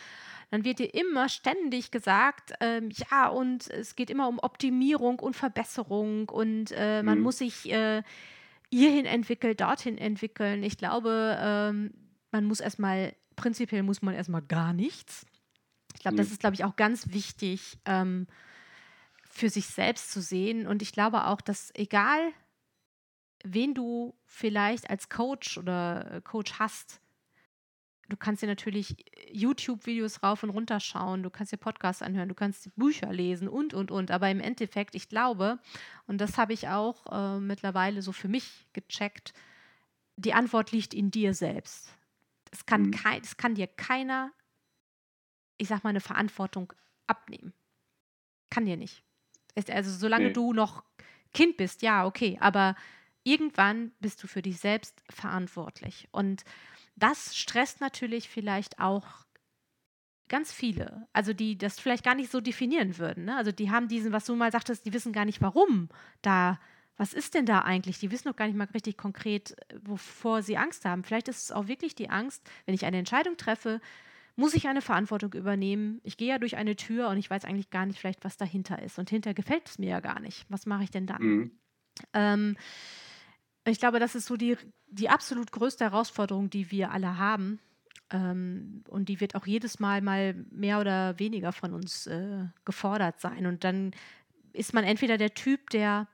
dann 0.51 0.65
wird 0.65 0.81
dir 0.81 0.93
immer 0.93 1.29
ständig 1.29 1.93
gesagt, 1.93 2.53
ähm, 2.61 2.91
ja, 2.91 3.29
und 3.29 3.71
es 3.71 3.95
geht 3.95 4.11
immer 4.11 4.29
um 4.29 4.41
Optimierung 4.41 5.21
und 5.21 5.37
Verbesserung 5.37 6.29
und 6.29 6.73
äh, 6.73 7.03
man 7.05 7.19
mhm. 7.19 7.25
muss 7.25 7.39
sich 7.39 7.71
äh, 7.71 8.03
hierhin 8.71 9.07
entwickeln, 9.07 9.57
dorthin 9.57 9.99
entwickeln. 9.99 10.63
Ich 10.63 10.77
glaube, 10.77 11.39
ähm, 11.41 11.93
man 12.31 12.45
muss 12.45 12.61
erstmal, 12.61 13.15
prinzipiell 13.37 13.83
muss 13.83 14.03
man 14.03 14.15
erstmal 14.15 14.43
gar 14.43 14.73
nichts. 14.73 15.27
Ich 15.95 16.01
glaube, 16.01 16.15
mhm. 16.15 16.19
das 16.19 16.31
ist, 16.31 16.41
glaube 16.41 16.55
ich, 16.55 16.65
auch 16.65 16.77
ganz 16.77 17.13
wichtig 17.13 17.79
ähm, 17.85 18.27
für 19.25 19.51
sich 19.51 19.67
selbst 19.67 20.11
zu 20.11 20.21
sehen. 20.21 20.67
Und 20.67 20.83
ich 20.83 20.93
glaube 20.93 21.27
auch, 21.27 21.41
dass 21.41 21.73
egal, 21.75 22.33
wen 23.45 23.75
du 23.75 24.15
vielleicht 24.25 24.91
als 24.91 25.09
Coach 25.09 25.59
oder 25.59 26.13
äh, 26.13 26.21
Coach 26.21 26.59
hast, 26.59 27.01
du 28.09 28.17
kannst 28.17 28.43
dir 28.43 28.47
natürlich 28.47 28.97
YouTube-Videos 29.31 30.23
rauf 30.23 30.43
und 30.43 30.51
runter 30.51 30.81
schauen, 30.81 31.23
du 31.23 31.31
kannst 31.31 31.53
dir 31.53 31.59
Podcasts 31.59 32.03
anhören, 32.03 32.29
du 32.29 32.35
kannst 32.35 32.75
Bücher 32.77 33.13
lesen 33.13 33.49
und, 33.49 33.75
und, 33.75 33.91
und. 33.91 34.11
Aber 34.11 34.31
im 34.31 34.41
Endeffekt, 34.41 34.95
ich 34.95 35.09
glaube, 35.09 35.59
und 36.07 36.19
das 36.19 36.39
habe 36.39 36.53
ich 36.53 36.69
auch 36.69 37.07
äh, 37.13 37.39
mittlerweile 37.39 38.03
so 38.03 38.13
für 38.13 38.29
mich 38.29 38.67
gecheckt, 38.73 39.35
die 40.17 40.33
Antwort 40.33 40.73
liegt 40.73 40.95
in 40.95 41.11
dir 41.11 41.35
selbst. 41.35 41.95
Es 42.51 42.67
kann, 42.67 42.85
mhm. 42.85 42.91
kein, 42.93 43.21
es 43.21 43.37
kann 43.37 43.55
dir 43.55 43.67
keiner, 43.67 44.33
ich 45.59 45.69
sag 45.69 45.85
mal, 45.85 45.91
eine 45.91 46.01
Verantwortung 46.01 46.73
abnehmen. 47.07 47.53
Kann 48.51 48.65
dir 48.65 48.77
nicht. 48.77 49.03
Also 49.69 49.91
solange 49.91 50.29
nee. 50.29 50.33
du 50.33 50.53
noch 50.53 50.83
Kind 51.35 51.57
bist, 51.57 51.83
ja, 51.83 52.07
okay, 52.07 52.39
aber 52.41 52.75
irgendwann 53.23 53.93
bist 54.01 54.23
du 54.23 54.27
für 54.27 54.41
dich 54.41 54.59
selbst 54.59 55.03
verantwortlich. 55.11 56.09
Und 56.11 56.45
das 56.99 57.37
stresst 57.37 57.81
natürlich 57.81 58.29
vielleicht 58.29 58.79
auch 58.79 59.07
ganz 60.29 60.53
viele, 60.53 61.07
also 61.13 61.33
die 61.33 61.57
das 61.57 61.81
vielleicht 61.81 62.05
gar 62.05 62.15
nicht 62.15 62.31
so 62.31 62.41
definieren 62.41 62.99
würden. 62.99 63.25
Ne? 63.25 63.37
Also 63.37 63.51
die 63.51 63.71
haben 63.71 63.89
diesen, 63.89 64.13
was 64.13 64.27
du 64.27 64.35
mal 64.37 64.53
sagtest, 64.53 64.85
die 64.85 64.93
wissen 64.93 65.13
gar 65.13 65.25
nicht, 65.25 65.41
warum 65.41 65.89
da, 66.23 66.61
was 66.97 67.15
ist 67.15 67.35
denn 67.35 67.47
da 67.47 67.61
eigentlich? 67.61 67.99
Die 67.99 68.11
wissen 68.11 68.29
noch 68.29 68.37
gar 68.37 68.47
nicht 68.47 68.57
mal 68.57 68.69
richtig 68.75 68.99
konkret, 68.99 69.57
wovor 69.83 70.43
sie 70.43 70.57
Angst 70.57 70.85
haben. 70.85 71.05
Vielleicht 71.05 71.29
ist 71.29 71.45
es 71.45 71.53
auch 71.53 71.67
wirklich 71.67 71.95
die 71.95 72.11
Angst, 72.11 72.43
wenn 72.67 72.75
ich 72.75 72.85
eine 72.85 72.99
Entscheidung 72.99 73.37
treffe, 73.37 73.81
muss 74.37 74.55
ich 74.55 74.69
eine 74.69 74.83
Verantwortung 74.83 75.33
übernehmen. 75.33 76.01
Ich 76.05 76.17
gehe 76.17 76.29
ja 76.29 76.39
durch 76.39 76.57
eine 76.57 76.77
Tür 76.77 77.09
und 77.09 77.17
ich 77.17 77.29
weiß 77.29 77.45
eigentlich 77.45 77.71
gar 77.71 77.87
nicht 77.87 77.99
vielleicht, 77.99 78.25
was 78.25 78.37
dahinter 78.37 78.81
ist. 78.83 78.99
Und 78.99 79.11
hinter 79.11 79.35
gefällt 79.35 79.69
es 79.69 79.79
mir 79.79 79.89
ja 79.89 80.01
gar 80.01 80.21
nicht. 80.21 80.47
Was 80.49 80.65
mache 80.65 80.85
ich 80.85 80.91
denn 80.91 81.07
dann? 81.07 81.23
Mhm. 81.23 81.51
Ähm, 82.13 82.57
ich 83.71 83.79
glaube, 83.79 84.01
das 84.01 84.15
ist 84.15 84.27
so 84.27 84.37
die, 84.37 84.57
die 84.87 85.09
absolut 85.09 85.53
größte 85.53 85.85
Herausforderung, 85.85 86.51
die 86.51 86.71
wir 86.71 86.91
alle 86.91 87.19
haben. 87.19 87.61
Ähm, 88.11 88.85
und 88.89 89.09
die 89.09 89.21
wird 89.21 89.35
auch 89.35 89.47
jedes 89.47 89.81
Mal 89.81 90.01
mal 90.01 90.35
mehr 90.51 90.81
oder 90.81 91.19
weniger 91.19 91.53
von 91.53 91.75
uns 91.75 92.07
äh, 92.07 92.47
gefordert 92.65 93.21
sein. 93.21 93.47
Und 93.47 93.65
dann 93.65 93.93
ist 94.53 94.73
man 94.73 94.85
entweder 94.85 95.19
der 95.19 95.35
Typ, 95.35 95.71
der 95.71 96.09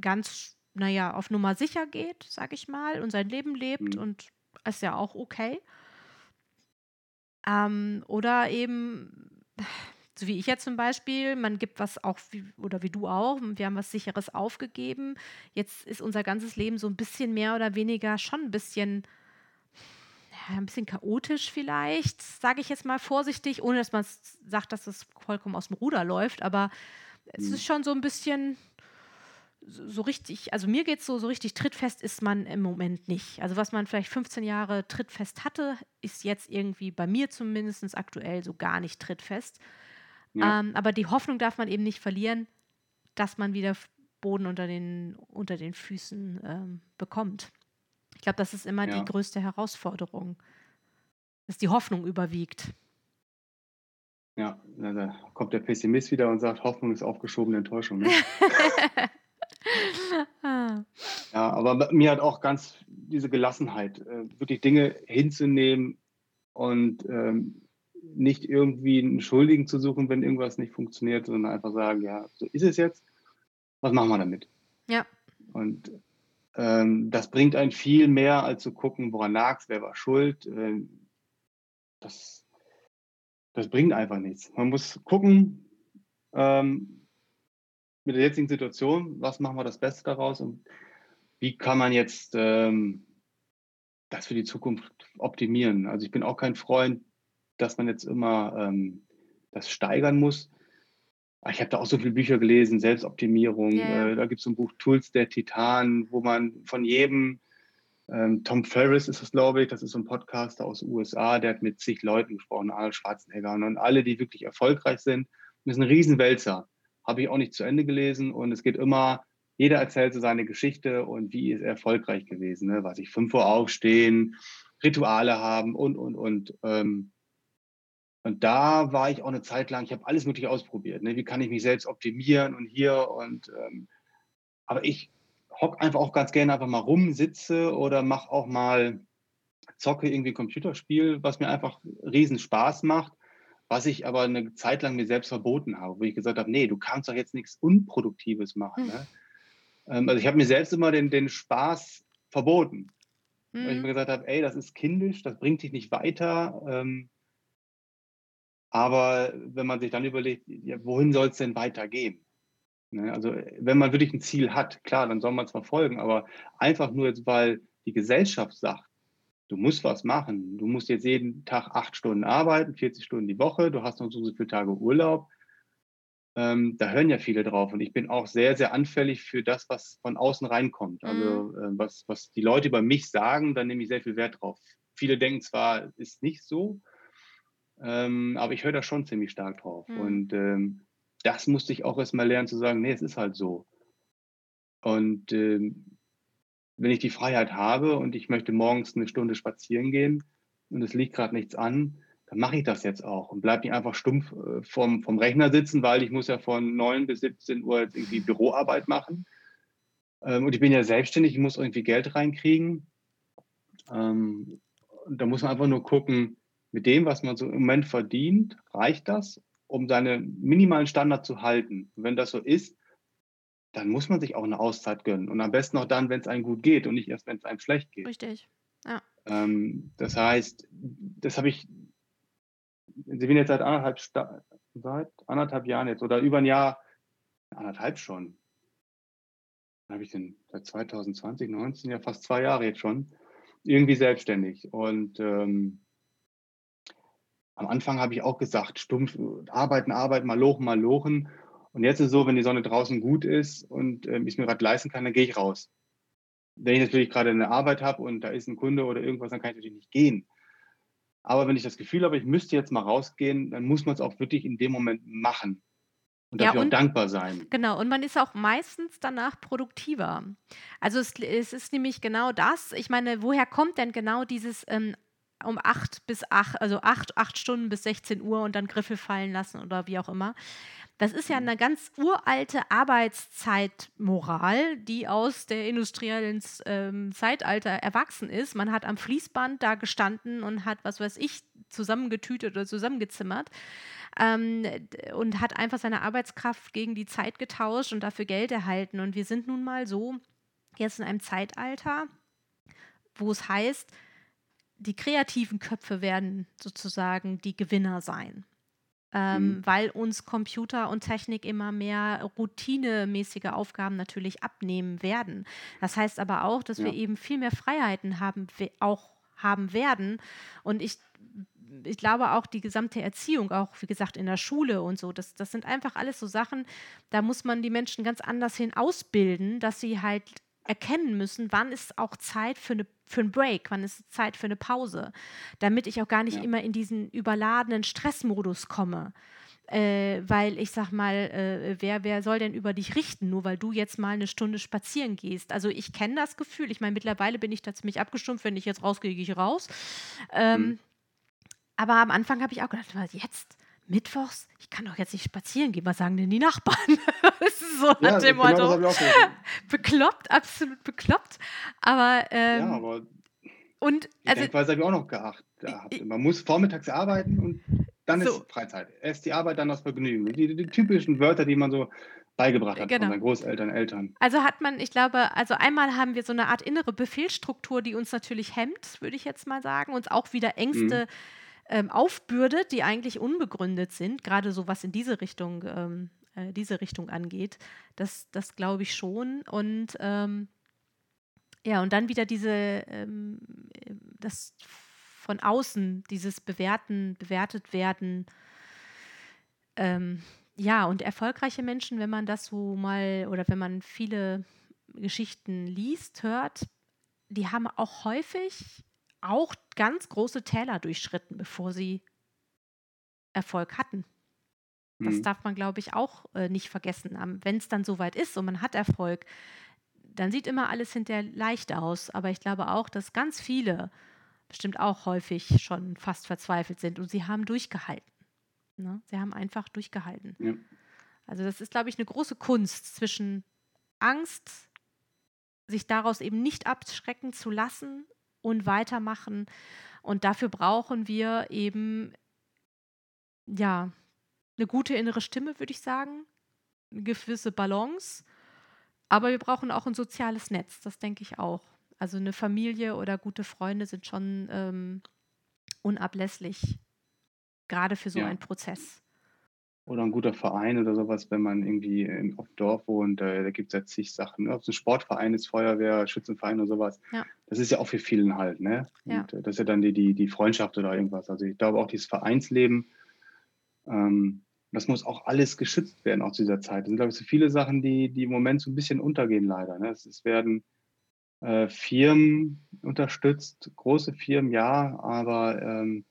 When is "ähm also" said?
149.88-150.18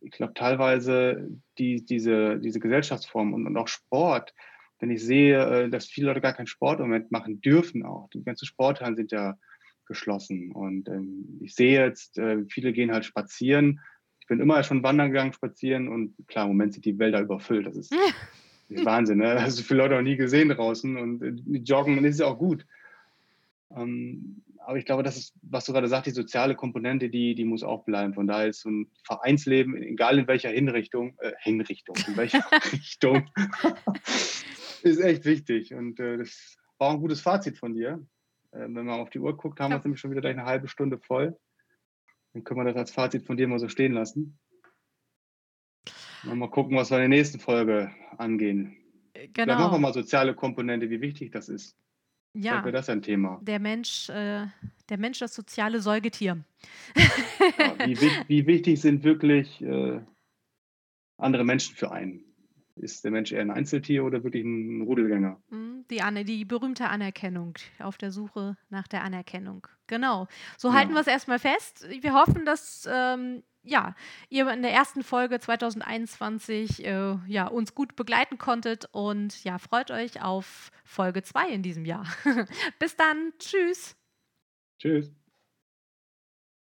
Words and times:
ich 0.00 0.12
glaube 0.12 0.34
teilweise 0.34 1.28
die, 1.58 1.84
diese, 1.84 2.38
diese 2.38 2.60
Gesellschaftsform 2.60 3.34
und, 3.34 3.46
und 3.46 3.56
auch 3.56 3.68
Sport, 3.68 4.34
wenn 4.80 4.90
ich 4.90 5.02
sehe, 5.04 5.64
äh, 5.64 5.70
dass 5.70 5.86
viele 5.86 6.08
Leute 6.08 6.20
gar 6.20 6.32
keinen 6.32 6.46
Sport 6.46 6.80
im 6.80 6.86
Moment 6.86 7.12
machen 7.12 7.40
dürfen 7.40 7.84
auch. 7.84 8.08
Die 8.10 8.22
ganzen 8.24 8.46
Sporthallen 8.46 8.96
sind 8.96 9.12
ja 9.12 9.38
geschlossen 9.86 10.52
und 10.52 10.88
ähm, 10.88 11.38
ich 11.40 11.54
sehe 11.54 11.84
jetzt, 11.84 12.18
äh, 12.18 12.44
viele 12.48 12.72
gehen 12.72 12.92
halt 12.92 13.04
spazieren. 13.04 13.80
Ich 14.20 14.26
bin 14.26 14.40
immer 14.40 14.62
schon 14.62 14.82
wandern 14.82 15.10
gegangen, 15.10 15.32
spazieren 15.32 15.88
und 15.88 16.14
klar, 16.26 16.44
im 16.44 16.52
Moment 16.52 16.72
sind 16.72 16.84
die 16.84 16.98
Wälder 16.98 17.20
überfüllt. 17.20 17.66
Das 17.66 17.76
ist, 17.76 17.92
das 17.92 18.00
ist 18.68 18.84
Wahnsinn. 18.84 19.18
Ne? 19.18 19.34
Das 19.34 19.56
so 19.56 19.62
viele 19.62 19.82
Leute 19.82 19.94
noch 19.94 20.02
nie 20.02 20.16
gesehen 20.16 20.48
draußen 20.48 20.96
und 20.96 21.22
äh, 21.22 21.32
die 21.32 21.58
joggen, 21.58 21.96
das 22.02 22.12
ist 22.12 22.20
ja 22.20 22.26
auch 22.26 22.38
gut. 22.38 22.66
Ähm, 23.76 24.42
aber 24.66 24.78
ich 24.78 24.84
glaube, 24.84 25.02
das 25.02 25.16
ist, 25.16 25.34
was 25.42 25.64
du 25.64 25.72
gerade 25.72 25.88
sagst, 25.88 26.06
die 26.06 26.10
soziale 26.12 26.54
Komponente, 26.54 27.08
die, 27.08 27.34
die 27.34 27.44
muss 27.44 27.62
auch 27.62 27.84
bleiben. 27.84 28.14
Von 28.14 28.26
daher 28.26 28.48
ist 28.48 28.60
so 28.60 28.70
ein 28.70 28.90
Vereinsleben, 29.04 29.76
egal 29.76 30.18
in 30.18 30.26
welcher 30.26 30.50
Hinrichtung, 30.50 31.16
äh, 31.20 31.32
Hinrichtung, 31.40 31.96
in 32.06 32.16
welcher 32.16 32.44
Richtung, 32.72 33.28
ist 34.82 35.00
echt 35.00 35.24
wichtig. 35.24 35.74
Und 35.74 36.00
äh, 36.00 36.18
das 36.18 36.56
war 36.78 36.92
ein 36.92 37.00
gutes 37.00 37.20
Fazit 37.20 37.58
von 37.58 37.74
dir. 37.74 38.04
Äh, 38.52 38.60
wenn 38.60 38.86
man 38.86 39.00
auf 39.00 39.10
die 39.10 39.18
Uhr 39.18 39.36
guckt, 39.36 39.60
haben 39.60 39.70
ja. 39.70 39.76
wir 39.76 39.78
es 39.78 39.84
nämlich 39.84 40.00
schon 40.00 40.10
wieder 40.10 40.20
gleich 40.20 40.36
eine 40.36 40.46
halbe 40.46 40.68
Stunde 40.68 40.98
voll. 40.98 41.38
Dann 42.32 42.44
können 42.44 42.60
wir 42.60 42.64
das 42.64 42.76
als 42.76 42.92
Fazit 42.92 43.24
von 43.24 43.36
dir 43.36 43.48
mal 43.48 43.58
so 43.58 43.68
stehen 43.68 43.92
lassen. 43.92 44.38
mal 46.24 46.50
gucken, 46.50 46.76
was 46.76 46.90
wir 46.90 46.96
in 46.96 47.10
der 47.10 47.18
nächsten 47.18 47.40
Folge 47.40 47.92
angehen. 48.16 48.76
Genau. 49.12 49.30
Dann 49.32 49.58
machen 49.58 49.74
wir 49.74 49.78
mal 49.78 49.92
soziale 49.92 50.34
Komponente, 50.34 50.88
wie 50.88 51.00
wichtig 51.00 51.32
das 51.32 51.48
ist. 51.48 51.76
Ja. 52.34 52.64
wäre 52.64 52.72
das 52.72 52.88
ein 52.88 53.02
Thema. 53.02 53.40
Der 53.42 53.58
Mensch, 53.58 54.08
äh, 54.08 54.46
der 54.88 54.98
Mensch, 54.98 55.18
das 55.18 55.34
soziale 55.34 55.80
Säugetier. 55.80 56.44
ja, 57.58 57.86
wie, 57.86 57.98
wie, 58.28 58.46
wichtig 58.46 58.80
sind 58.80 59.04
wirklich 59.04 59.60
äh, 59.62 60.00
andere 61.18 61.44
Menschen 61.44 61.76
für 61.76 61.92
einen? 61.92 62.24
Ist 62.76 63.04
der 63.04 63.10
Mensch 63.10 63.32
eher 63.32 63.42
ein 63.42 63.50
Einzeltier 63.50 64.02
oder 64.04 64.24
wirklich 64.24 64.44
ein 64.44 64.80
Rudelgänger? 64.82 65.38
Hm, 65.50 65.84
die, 65.90 66.24
die 66.24 66.44
berühmte 66.46 66.88
Anerkennung, 66.88 67.54
auf 67.78 67.98
der 67.98 68.10
Suche 68.10 68.56
nach 68.70 68.88
der 68.88 69.04
Anerkennung. 69.04 69.66
Genau. 69.86 70.26
So 70.56 70.68
ja. 70.68 70.74
halten 70.74 70.94
wir 70.94 71.00
es 71.00 71.06
erstmal 71.06 71.38
fest. 71.38 71.86
Wir 72.00 72.14
hoffen, 72.14 72.46
dass 72.46 72.88
ähm, 72.90 73.42
ja, 73.62 73.94
ihr 74.28 74.50
in 74.50 74.62
der 74.62 74.72
ersten 74.72 75.02
Folge 75.02 75.38
2021 75.38 76.84
äh, 76.84 77.16
ja, 77.26 77.46
uns 77.46 77.74
gut 77.74 77.96
begleiten 77.96 78.38
konntet 78.38 78.88
und 78.92 79.44
ja, 79.44 79.58
freut 79.58 79.90
euch 79.90 80.22
auf 80.22 80.70
Folge 80.84 81.22
2 81.22 81.48
in 81.48 81.62
diesem 81.62 81.84
Jahr. 81.84 82.06
Bis 82.78 82.96
dann. 82.96 83.32
Tschüss. 83.38 83.96
Tschüss. 84.78 85.21